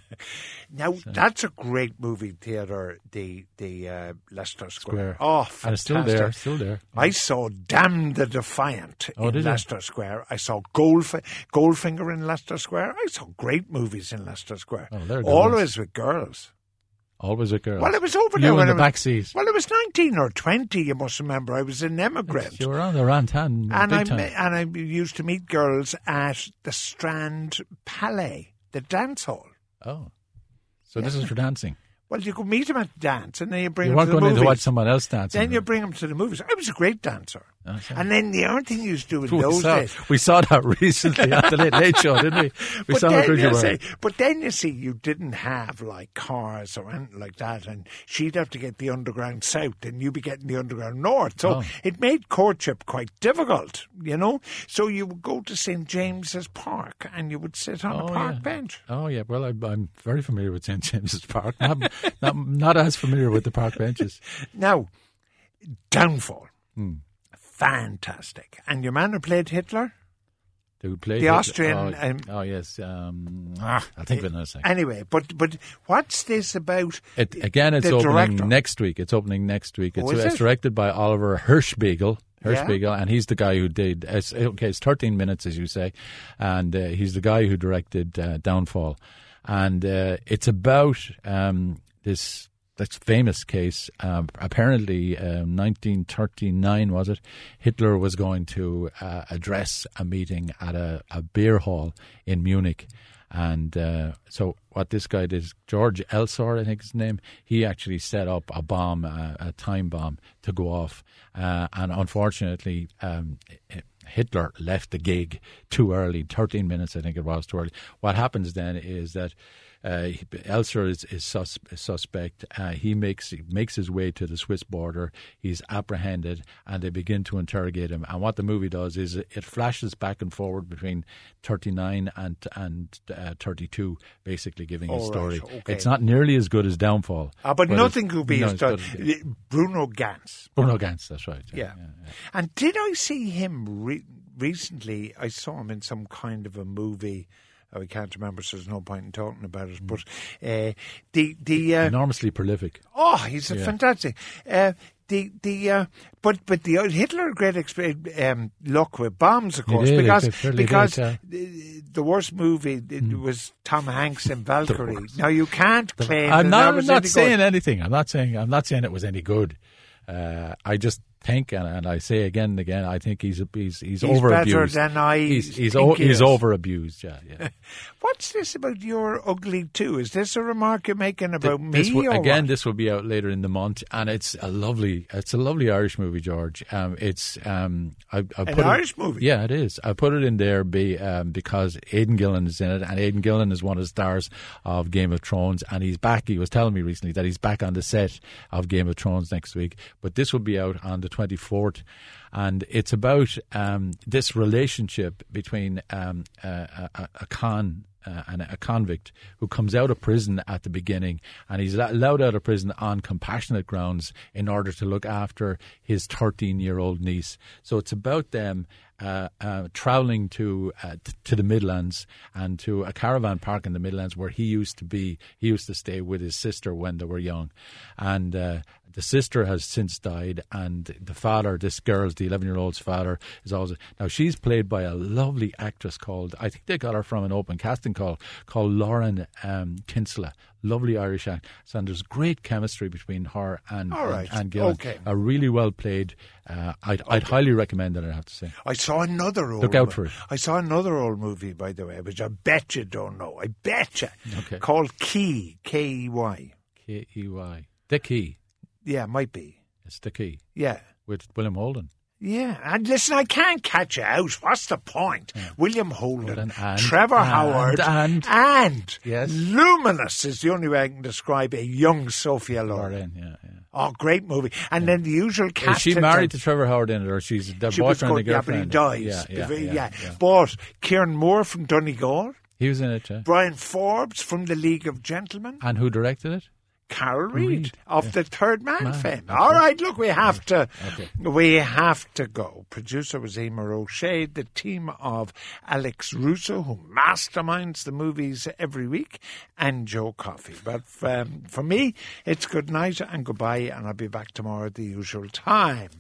Now 0.70 0.94
that's 1.06 1.44
a 1.44 1.49
great 1.49 1.94
movie 1.99 2.32
theatre, 2.40 2.99
the 3.11 3.47
the 3.56 3.88
uh, 3.88 4.12
Leicester 4.30 4.68
Square. 4.70 5.14
Square. 5.14 5.16
Oh, 5.20 5.49
And 5.64 5.73
it's 5.73 5.82
still 5.82 6.02
there, 6.02 6.30
still 6.32 6.56
there. 6.58 6.80
I 6.97 7.11
saw 7.11 7.49
Damn 7.49 8.12
the 8.12 8.26
Defiant 8.26 9.08
Oh, 9.16 9.28
in 9.28 9.35
did 9.35 9.44
you? 9.44 9.50
Leicester 9.50 9.80
Square. 9.80 10.26
I 10.30 10.37
saw 10.37 10.61
Goldf- 10.75 11.23
Goldfinger 11.54 12.12
in 12.12 12.26
Leicester 12.26 12.58
Square. 12.58 12.94
I 13.02 13.06
saw 13.08 13.26
great 13.38 13.70
movies 13.70 14.12
in 14.12 14.25
Leicester 14.26 14.56
Square. 14.58 14.90
Oh, 14.92 15.23
Always 15.23 15.78
with 15.78 15.92
girls. 15.94 16.52
Always 17.21 17.51
a 17.51 17.59
girl. 17.59 17.81
Well, 17.81 17.95
it 17.95 18.01
was 18.01 18.15
over 18.15 18.39
You 18.39 18.55
there 18.55 18.61
in 18.61 18.69
the 18.69 18.75
back 18.75 18.97
seat. 18.97 19.33
Well, 19.35 19.47
it 19.49 19.53
was 19.55 19.69
19 19.69 20.17
or 20.19 20.31
20, 20.31 20.83
you 20.83 20.95
must 20.95 21.19
remember. 21.19 21.55
I 21.55 21.63
was 21.63 21.83
an 21.83 21.99
emigrant. 21.99 22.61
You 22.61 22.69
were 22.69 22.79
on 22.79 22.95
the 22.95 23.01
Rantan 23.01 23.69
and 23.73 23.91
big 23.91 23.99
I, 23.99 24.05
time. 24.05 24.21
and 24.21 24.55
I 24.55 24.79
used 24.79 25.17
to 25.17 25.25
meet 25.25 25.47
girls 25.47 25.97
at 26.07 26.49
the 26.63 26.71
Strand 26.71 27.59
Palais, 27.85 28.53
the 28.73 28.81
dance 28.81 29.25
hall. 29.25 29.47
oh. 29.85 30.13
So 30.85 31.03
this 31.03 31.15
is 31.15 31.25
for 31.25 31.35
dancing. 31.35 31.77
Well, 32.09 32.21
you 32.23 32.33
could 32.33 32.47
meet 32.47 32.69
them 32.69 32.79
at 32.79 32.89
the 32.95 32.99
dance 33.01 33.43
and 33.43 33.53
then 33.53 33.63
you 33.63 33.69
bring 33.69 33.91
You 33.91 33.97
them 33.97 34.07
to 34.07 34.13
the 34.13 34.19
going 34.21 34.33
in 34.33 34.39
to 34.41 34.47
watch 34.47 34.61
someone 34.61 34.89
else 34.89 35.07
dancing. 35.07 35.39
Then 35.39 35.53
you 35.53 35.61
bring 35.61 35.83
them 35.83 35.93
to 35.93 36.07
the 36.07 36.15
movies. 36.15 36.41
I 36.41 36.55
was 36.55 36.69
a 36.71 36.73
great 36.73 37.03
dancer. 37.03 37.45
Okay. 37.69 37.95
And 37.97 38.11
then 38.11 38.31
the 38.31 38.45
other 38.45 38.63
thing 38.63 38.83
you 38.83 38.91
used 38.91 39.09
to 39.11 39.17
do 39.21 39.25
in 39.25 39.37
we, 39.37 39.43
those 39.43 39.63
saw, 39.63 39.77
days. 39.81 40.09
we 40.09 40.19
saw 40.19 40.41
that 40.41 40.65
recently 40.81 41.33
at 41.33 41.51
the 41.51 41.57
Late 41.57 41.73
Late 41.75 41.97
Show, 41.99 42.17
didn't 42.21 42.41
we? 42.41 42.51
We 42.89 42.93
But 42.95 43.01
saw 43.01 43.11
how 43.11 43.27
good 43.27 43.39
you 43.39 43.45
you 43.45 43.51
were. 43.51 43.55
see, 43.61 43.79
but 44.01 44.17
then 44.17 44.41
you 44.43 44.51
see, 44.51 44.71
you 44.71 44.95
didn't 44.95 45.33
have 45.33 45.81
like 45.81 46.15
cars 46.15 46.77
or 46.79 46.91
anything 46.91 47.19
like 47.21 47.37
that, 47.37 47.67
and 47.67 47.87
she'd 48.07 48.35
have 48.37 48.51
to 48.51 48.59
get 48.59 48.79
the 48.79 48.91
underground 48.91 49.45
south, 49.45 49.85
and 49.85 50.01
you'd 50.03 50.15
be 50.15 50.21
getting 50.21 50.47
the 50.47 50.57
underground 50.57 51.03
north. 51.03 51.41
So 51.41 51.57
Oh. 51.57 51.63
it 51.85 52.01
made 52.01 52.29
courtship 52.29 52.87
quite 52.87 53.11
difficult, 53.21 53.87
you 54.03 54.17
know. 54.17 54.41
So 54.67 54.87
you 54.89 55.07
would 55.07 55.23
go 55.23 55.41
to 55.43 55.55
St 55.57 55.87
James's 55.87 56.49
Park, 56.49 57.09
and 57.15 57.31
you 57.31 57.39
would 57.39 57.57
sit 57.57 57.85
on 57.85 57.93
a 57.97 58.05
Oh, 58.05 58.09
park 58.09 58.35
yeah. 58.37 58.41
bench. 58.41 58.81
Oh 58.89 59.07
yeah, 59.09 59.23
well 59.29 59.45
I, 59.45 59.49
I'm 59.49 59.91
very 60.03 60.23
familiar 60.23 60.53
with 60.53 60.65
St 60.65 60.83
James's 60.83 61.25
Park. 61.27 61.55
Not, 61.61 61.93
not, 62.23 62.37
not 62.37 62.77
as 62.77 62.97
familiar 62.97 63.31
with 63.31 63.45
the 63.45 63.51
park 63.51 63.77
benches. 63.77 64.21
Now, 64.55 64.87
Downfall, 65.91 66.47
Hmm. 66.75 66.93
Fantastic, 67.59 68.61
and 68.67 68.83
your 68.85 68.93
man 68.93 69.12
who 69.12 69.21
played 69.21 69.49
Hitler. 69.50 69.93
Who 70.83 70.97
played 70.97 71.17
The 71.23 71.27
Hitler- 71.27 71.38
Austrian, 71.38 71.77
Oh, 71.77 71.95
um, 72.00 72.17
oh, 72.29 72.41
yes, 72.43 72.79
um, 72.79 73.55
I'll 73.61 73.81
think 74.05 74.21
of 74.21 74.27
it 74.27 74.33
in 74.33 74.38
a 74.41 74.47
second. 74.47 74.71
Anyway, 74.71 75.03
but 75.11 75.37
but 75.37 75.57
what's 75.87 76.23
this 76.23 76.55
about? 76.55 77.00
It, 77.17 77.35
again, 77.43 77.75
it's 77.75 77.87
opening 77.87 78.12
director? 78.12 78.45
next 78.45 78.81
week. 78.81 79.00
It's 79.00 79.12
opening 79.12 79.45
next 79.47 79.77
week. 79.77 79.99
It's, 79.99 80.07
Oh, 80.09 80.11
it's 80.17 80.35
it? 80.35 80.38
directed 80.38 80.75
by 80.77 80.91
Oliver 80.91 81.37
Hirschbiegel. 81.47 82.19
Yeah. 82.45 82.55
Hirschbiegel, 82.55 83.00
and 83.00 83.11
he's 83.11 83.27
the 83.27 83.35
guy 83.35 83.59
who 83.59 83.69
did. 83.69 84.05
It's, 84.05 84.33
okay, 84.33 84.69
it's 84.69 84.79
13 84.79 85.17
minutes, 85.17 85.45
as 85.47 85.59
you 85.59 85.67
say, 85.67 85.93
and 86.38 86.75
uh, 86.77 86.85
he's 86.91 87.15
the 87.15 87.21
guy 87.21 87.47
who 87.47 87.57
directed 87.57 88.17
uh, 88.17 88.38
Downfall, 88.38 88.97
and 89.45 89.85
uh, 89.85 90.19
it's 90.27 90.47
about 90.47 90.99
um, 91.25 91.81
this 92.05 92.49
this 92.78 92.97
famous 92.97 93.44
case. 93.44 93.90
Um, 94.00 94.28
apparently, 94.37 95.16
um, 95.18 95.54
1939 95.56 96.92
was 96.92 97.08
it? 97.08 97.20
Hitler 97.58 97.99
was 97.99 98.16
going 98.16 98.47
to 98.47 98.90
uh, 99.00 99.25
address 99.30 99.87
a 99.97 100.04
meeting 100.04 100.50
at 100.61 100.75
a, 100.75 101.02
a 101.11 101.23
beer 101.23 101.58
hall 101.58 101.94
in 102.26 102.42
Munich. 102.42 102.87
And 103.30 103.76
uh, 103.76 104.12
so, 104.30 104.56
what 104.70 104.88
this 104.88 105.06
guy 105.06 105.26
did, 105.26 105.44
George 105.66 106.02
Elser, 106.08 106.58
I 106.58 106.64
think 106.64 106.80
his 106.80 106.94
name, 106.94 107.20
he 107.44 107.62
actually 107.62 107.99
set 107.99 108.26
up 108.26 108.50
a 108.54 108.62
bomb, 108.62 109.04
uh, 109.04 109.35
a 109.38 109.52
time 109.52 109.90
bomb, 109.90 110.18
to 110.42 110.52
go 110.52 110.68
off. 110.68 111.04
Uh, 111.35 111.68
and 111.75 111.92
unfortunately, 111.92 112.88
um, 113.02 113.38
Hitler 114.06 114.52
left 114.58 114.92
the 114.92 114.99
gig 114.99 115.40
too 115.68 115.92
early, 115.92 116.23
13 116.23 116.66
minutes, 116.66 116.97
I 116.97 117.02
think 117.02 117.18
it 117.18 117.25
was, 117.25 117.44
too 117.44 117.58
early. 117.58 117.73
What 118.00 118.14
happens 118.14 118.54
then 118.54 118.76
is 118.76 119.12
that 119.12 119.35
uh, 119.85 120.11
Elser 120.32 120.88
is, 120.88 121.04
is, 121.04 121.25
sus- 121.25 121.58
is 121.70 121.80
suspect. 121.80 122.44
Uh, 122.56 122.71
he 122.71 122.95
makes 122.95 123.30
he 123.30 123.43
makes 123.49 123.76
his 123.76 123.91
way 123.91 124.10
to 124.10 124.26
the 124.26 124.36
Swiss 124.36 124.62
border. 124.64 125.12
He's 125.38 125.62
apprehended, 125.71 126.43
and 126.67 126.82
they 126.82 126.91
begin 126.91 127.23
to 127.25 127.38
interrogate 127.38 127.91
him. 127.91 128.04
And 128.08 128.21
what 128.21 128.36
the 128.36 128.43
movie 128.43 128.69
does 128.69 128.97
is 128.97 129.17
it, 129.17 129.45
flashes 129.45 129.95
back 129.95 130.21
and 130.21 130.32
forward 130.34 130.69
between 130.69 131.04
39 131.43 132.10
and 132.17 132.36
and 132.56 133.00
uh, 133.14 133.34
32, 133.38 133.97
basically 134.25 134.67
giving 134.67 134.91
his 134.91 135.02
All 135.02 135.06
story. 135.12 135.38
right, 135.38 135.52
okay. 135.58 135.73
It's 135.73 135.84
not 135.86 136.02
nearly 136.02 136.34
as 136.36 136.49
good 136.49 136.67
as 136.67 136.76
Downfall. 136.76 137.30
Ah, 137.45 137.54
but, 137.54 137.64
it's- 137.64 137.76
nothing 137.78 138.08
could 138.08 138.26
be 138.26 138.41
no, 138.41 138.49
as 138.49 138.54
good 138.54 138.80
Bruno 139.49 139.86
Ganz. 139.86 140.49
Bruno 140.54 140.76
Ganz, 140.76 141.08
that's 141.08 141.28
right. 141.28 141.43
Yeah. 141.52 141.73
And 142.34 142.54
did 142.54 142.76
I 142.76 142.93
see 142.95 143.30
him 143.30 143.84
re- 143.84 144.04
recently? 144.36 145.14
I 145.19 145.28
saw 145.28 145.60
him 145.60 145.71
in 145.71 145.82
some 145.82 146.06
kind 146.06 146.47
of 146.47 146.56
a 146.56 146.64
movie. 146.64 147.28
Oh, 147.73 147.83
I 147.83 147.87
can't 147.87 148.15
remember, 148.15 148.43
so 148.43 148.57
there's 148.57 148.69
no 148.69 148.81
point 148.81 149.04
in 149.04 149.13
talking 149.13 149.45
about 149.45 149.69
Mm. 149.69 149.75
it. 149.75 149.87
But 149.87 150.00
uh, 150.43 150.73
the 151.13 151.37
the 151.43 151.76
uh, 151.76 151.85
Enormously 151.87 152.31
prolific. 152.31 152.81
oh, 152.97 153.17
he's 153.19 153.50
a 153.50 153.57
Yeah. 153.59 153.65
fantastic. 153.65 154.17
Uh, 154.50 154.73
the 155.09 155.33
the 155.43 155.71
uh, 155.71 155.85
but 156.23 156.39
but 156.47 156.63
the 156.65 156.78
uh, 156.78 156.89
Hitler 156.89 157.33
great 157.33 157.54
exp- 157.54 158.31
um, 158.31 158.50
luck 158.67 158.99
with 158.99 159.19
bombs, 159.19 159.59
of 159.59 159.67
course, 159.67 159.89
did, 159.89 160.02
because 160.02 160.28
because 160.54 160.93
did, 160.97 161.00
yeah. 161.02 161.17
the, 161.25 161.83
the 161.93 162.02
worst 162.02 162.33
movie 162.35 162.83
it 162.91 163.19
was 163.19 163.52
Tom 163.65 163.87
Hanks 163.87 164.28
in 164.28 164.45
Valkyrie. 164.52 165.07
Now 165.17 165.28
you 165.28 165.47
can't 165.47 165.95
claim 165.97 166.31
I'm 166.33 166.50
not, 166.50 166.75
I'm 166.75 166.85
not 166.87 166.91
any 166.97 167.00
good. 167.02 167.09
saying 167.11 167.41
anything. 167.41 167.83
I'm 167.83 167.91
not 167.91 168.09
saying 168.11 168.37
I'm 168.37 168.50
not 168.50 168.67
saying 168.67 168.85
it 168.85 168.93
was 168.93 169.04
any 169.04 169.23
good. 169.23 169.57
Uh, 170.07 170.54
I 170.65 170.76
just 170.78 171.00
think, 171.23 171.52
and, 171.52 171.67
and 171.67 171.87
I 171.87 171.99
say 171.99 172.23
again 172.23 172.50
and 172.50 172.61
again, 172.61 172.85
I 172.85 172.99
think 172.99 173.23
he's 173.23 173.43
he's 173.54 173.81
he's, 173.81 174.00
He's 174.00 174.04
over 174.04 174.28
better 174.31 174.43
abused. 174.63 174.75
than 174.76 174.97
I 174.97 175.19
He's 175.19 175.57
he's, 175.57 175.76
o- 175.76 175.95
he 175.95 176.07
he's 176.07 176.23
over 176.23 176.52
abused. 176.52 177.02
Yeah, 177.04 177.19
yeah. 177.28 177.49
What's 178.00 178.33
this 178.33 178.54
about 178.54 178.81
your 178.83 179.28
ugly 179.28 179.65
too? 179.65 179.99
Is 179.99 180.13
this 180.13 180.37
a 180.37 180.43
remark 180.43 180.87
you're 180.89 180.97
making 180.97 181.35
about 181.35 181.61
me? 181.61 181.71
this 181.71 181.91
or 181.93 182.11
again, 182.15 182.45
what? 182.45 182.47
this 182.49 182.65
will 182.65 182.73
be 182.73 182.91
out 182.91 183.04
later 183.04 183.28
in 183.28 183.43
the 183.43 183.49
month, 183.49 183.83
and 183.91 184.09
it's 184.09 184.37
a 184.41 184.49
lovely, 184.49 185.07
it's 185.13 185.35
a 185.35 185.37
lovely 185.37 185.71
Irish 185.71 185.99
movie, 185.99 186.21
George. 186.21 186.65
Um, 186.73 186.97
it's 187.00 187.37
um, 187.45 187.97
I, 188.13 188.19
I 188.19 188.23
put 188.45 188.59
it- 188.59 188.67
Irish 188.67 188.97
movie? 188.97 189.25
Yeah, 189.25 189.43
it 189.45 189.50
is. 189.50 189.78
I 189.85 189.93
put 189.93 190.13
it 190.15 190.23
in 190.25 190.37
there 190.37 190.65
be, 190.65 190.99
um, 190.99 191.31
because 191.33 191.76
Aidan 191.93 192.17
Gillen 192.17 192.47
is 192.47 192.61
in 192.61 192.71
it, 192.71 192.83
and 192.83 192.99
Aidan 192.99 193.21
Gillen 193.21 193.52
is 193.52 193.63
one 193.63 193.76
of 193.76 193.83
the 193.83 193.89
stars 193.89 194.31
of 194.65 194.91
Game 194.91 195.13
of 195.13 195.21
Thrones, 195.21 195.63
and 195.71 195.83
he's 195.83 195.99
back. 195.99 196.28
He 196.28 196.39
was 196.39 196.49
telling 196.50 196.75
me 196.75 196.83
recently 196.83 197.13
that 197.13 197.25
he's 197.25 197.39
back 197.39 197.63
on 197.63 197.75
the 197.75 197.83
set 197.83 198.21
of 198.52 198.69
Game 198.69 198.89
of 198.89 198.97
Thrones 198.97 199.33
next 199.33 199.54
week, 199.57 199.76
but 200.00 200.15
this 200.15 200.33
will 200.33 200.41
be 200.41 200.59
out 200.59 200.83
on 200.85 201.00
the 201.00 201.07
twenty 201.08 201.36
fourth. 201.36 201.82
And 202.32 202.64
it's 202.68 202.92
about 202.92 203.38
um, 203.52 203.92
this 204.06 204.36
relationship 204.36 205.23
between 205.32 205.82
um, 205.90 206.25
a, 206.42 206.90
a, 206.94 207.08
a 207.23 207.26
con 207.26 207.84
uh, 208.08 208.23
and 208.26 208.42
a 208.42 208.56
convict 208.56 209.12
who 209.38 209.49
comes 209.49 209.75
out 209.75 209.90
of 209.90 210.00
prison 210.00 210.42
at 210.47 210.62
the 210.62 210.71
beginning, 210.71 211.21
and 211.49 211.60
he's 211.60 211.75
allowed 211.75 212.23
out 212.23 212.34
of 212.34 212.42
prison 212.42 212.73
on 212.78 213.00
compassionate 213.00 213.66
grounds 213.66 214.12
in 214.34 214.49
order 214.49 214.73
to 214.73 214.84
look 214.84 215.04
after 215.04 215.58
his 215.82 216.06
13 216.06 216.60
year 216.60 216.78
old 216.78 217.00
niece. 217.00 217.38
So 217.62 217.78
it's 217.78 217.92
about 217.92 218.30
them. 218.30 218.66
Uh, 219.00 219.28
uh, 219.40 219.68
traveling 219.75 220.28
to 220.28 220.73
uh, 220.82 220.97
t- 221.04 221.12
to 221.23 221.36
the 221.36 221.42
Midlands 221.44 222.04
and 222.34 222.58
to 222.58 222.82
a 222.82 222.92
caravan 222.92 223.38
park 223.38 223.64
in 223.64 223.73
the 223.73 223.78
Midlands 223.78 224.16
where 224.16 224.28
he 224.28 224.42
used 224.42 224.76
to 224.78 224.84
be. 224.84 225.21
He 225.38 225.47
used 225.47 225.68
to 225.68 225.75
stay 225.75 226.00
with 226.00 226.21
his 226.21 226.34
sister 226.34 226.75
when 226.75 226.99
they 226.99 227.04
were 227.04 227.21
young, 227.21 227.52
and 227.97 228.34
uh, 228.34 228.58
the 228.99 229.02
sister 229.02 229.45
has 229.45 229.65
since 229.65 229.97
died, 230.00 230.41
and 230.50 230.93
the 231.00 231.15
father, 231.15 231.56
this 231.56 231.78
girl's, 231.78 232.17
the 232.17 232.26
11 232.26 232.49
year 232.49 232.56
old's 232.56 232.80
father, 232.80 233.21
is 233.45 233.52
also. 233.52 233.76
Now, 234.00 234.08
she's 234.08 234.34
played 234.34 234.69
by 234.69 234.82
a 234.82 234.93
lovely 234.93 235.54
actress 235.56 235.97
called, 235.97 236.34
I 236.41 236.49
think 236.49 236.67
they 236.67 236.78
got 236.78 236.97
her 236.97 237.04
from 237.04 237.23
an 237.23 237.30
open 237.30 237.58
casting 237.58 237.95
call, 237.95 238.19
called 238.47 238.73
Lauren 238.73 239.28
um, 239.45 239.76
Kinsella. 239.87 240.32
Lovely 240.65 240.99
Irish 240.99 241.28
actress. 241.28 241.76
And 241.76 241.87
there's 241.87 242.02
great 242.02 242.43
chemistry 242.43 242.89
between 242.89 243.26
her 243.26 243.61
and, 243.71 243.95
All 243.95 244.08
right, 244.08 244.28
and, 244.32 244.41
and 244.41 244.50
Gillen. 244.50 244.73
okay. 244.73 244.99
A 245.06 245.15
really 245.17 245.49
well 245.49 245.71
played. 245.71 246.17
Uh, 246.50 246.73
I'd, 246.82 247.00
I'd 247.06 247.23
highly 247.23 247.52
recommend 247.52 247.97
it, 247.97 248.02
I 248.02 248.11
have 248.11 248.25
to 248.25 248.34
say. 248.34 248.52
I 248.67 248.73
saw 248.73 249.02
another 249.02 249.52
old. 249.52 249.63
Look 249.63 249.76
out 249.76 249.93
for 249.93 250.06
it. 250.06 250.13
I 250.28 250.34
saw 250.34 250.56
another 250.56 250.97
old 250.97 251.21
movie, 251.21 251.52
by 251.52 251.71
the 251.71 251.87
way, 251.87 252.00
which 252.00 252.21
I 252.21 252.26
bet 252.26 252.75
you 252.75 252.84
don't 252.84 253.17
know. 253.17 253.39
I 253.41 253.47
bet 253.63 254.02
you. 254.02 254.08
Okay. 254.39 254.58
Called 254.58 254.99
Key, 254.99 255.58
K 255.63 255.87
E 255.89 256.08
Y. 256.08 256.52
K 256.84 257.06
E 257.17 257.28
Y. 257.28 257.67
The 257.91 258.00
Key. 258.00 258.39
Yeah, 258.89 259.07
might 259.07 259.33
be. 259.33 259.61
It's 259.85 259.99
The 259.99 260.11
Key 260.11 260.39
Yeah. 260.55 260.81
with 261.07 261.27
William 261.37 261.55
Holden. 261.55 261.91
Yeah, 262.21 262.59
and 262.65 262.89
listen, 262.89 263.17
I 263.17 263.25
can't 263.25 263.63
catch 263.63 263.97
you 263.97 264.03
out. 264.03 264.33
What's 264.43 264.67
the 264.67 264.79
point? 264.79 265.33
William 265.57 265.91
Holden, 265.93 266.27
Holden 266.27 266.53
and- 266.59 266.79
Trevor 266.81 267.15
and- 267.17 267.29
Howard, 267.29 267.81
and- 267.81 268.27
and 268.27 268.99
Yes. 269.05 269.31
luminous 269.31 270.25
is 270.25 270.41
the 270.41 270.51
only 270.51 270.67
way 270.69 270.83
I 270.83 270.89
can 270.89 271.03
describe 271.03 271.55
a 271.55 271.65
young 271.65 272.09
Sophia 272.11 272.65
Loren. 272.65 273.13
Yeah, 273.15 273.37
yeah. 273.45 273.51
Oh, 273.73 273.93
great 273.99 274.25
movie! 274.27 274.51
And 274.73 274.89
then 274.89 275.03
the 275.05 275.11
usual 275.11 275.51
cast. 275.51 275.87
Is 275.87 275.95
she 275.95 276.01
married 276.01 276.31
to 276.33 276.39
Trevor 276.41 276.67
Howard 276.67 276.91
in 276.91 277.03
it, 277.03 277.09
or 277.09 277.21
she's 277.21 277.55
the 277.55 277.71
She 277.71 277.83
boyfriend 277.83 278.19
and 278.19 278.27
yeah, 278.27 278.41
but 278.41 278.55
he 278.57 278.65
dies. 278.65 279.03
Yeah, 279.03 279.23
yeah, 279.31 279.47
The- 279.47 279.61
yeah, 279.63 279.91
yeah. 280.03 280.15
But 280.19 280.57
Kieron 280.83 281.15
Moore 281.15 281.45
from 281.45 281.67
Donegal, 281.67 282.33
He 282.59 282.69
was 282.69 282.81
in 282.81 282.91
it, 282.91 283.09
yeah. 283.09 283.19
Bryan 283.21 283.55
Forbes 283.55 284.21
from 284.21 284.47
The 284.47 284.57
League 284.57 284.89
of 284.89 285.03
Gentlemen, 285.05 285.59
And 285.63 285.79
who 285.79 285.89
directed 285.91 286.33
it? 286.33 286.49
Carol 286.89 287.31
Reed, 287.31 287.49
Reed, 287.49 287.73
of 287.87 288.13
the 288.13 288.25
Third 288.25 288.63
Man, 288.63 288.85
Man, 288.85 288.93
fame. 288.95 289.23
that's 289.27 289.39
All 289.41 289.51
right. 289.51 289.59
right, 289.59 289.81
look, 289.81 289.99
we 289.99 290.09
have 290.09 290.45
to, 290.47 290.69
Okay. 290.95 291.09
we 291.19 291.55
have 291.55 292.13
to 292.15 292.27
go. 292.27 292.65
Producer 292.71 293.21
was 293.21 293.37
Emma 293.37 293.63
O'Shea, 293.65 294.27
the 294.27 294.45
team 294.55 294.89
of 295.01 295.33
Alex 295.67 296.13
Russo, 296.15 296.63
who 296.63 296.77
masterminds 296.95 297.85
the 297.85 297.93
movies 297.93 298.49
every 298.59 298.89
week, 298.89 299.21
and 299.59 299.87
Joe 299.87 300.13
Coffey. 300.13 300.55
But 300.65 300.83
um, 301.03 301.43
for 301.47 301.63
me, 301.63 301.95
it's 302.25 302.47
good 302.47 302.71
night 302.71 303.01
and 303.01 303.25
goodbye, 303.25 303.59
and 303.59 303.87
I'll 303.87 303.93
be 303.95 304.09
back 304.09 304.33
tomorrow 304.33 304.67
at 304.67 304.75
the 304.75 304.85
usual 304.85 305.29
time. 305.29 305.91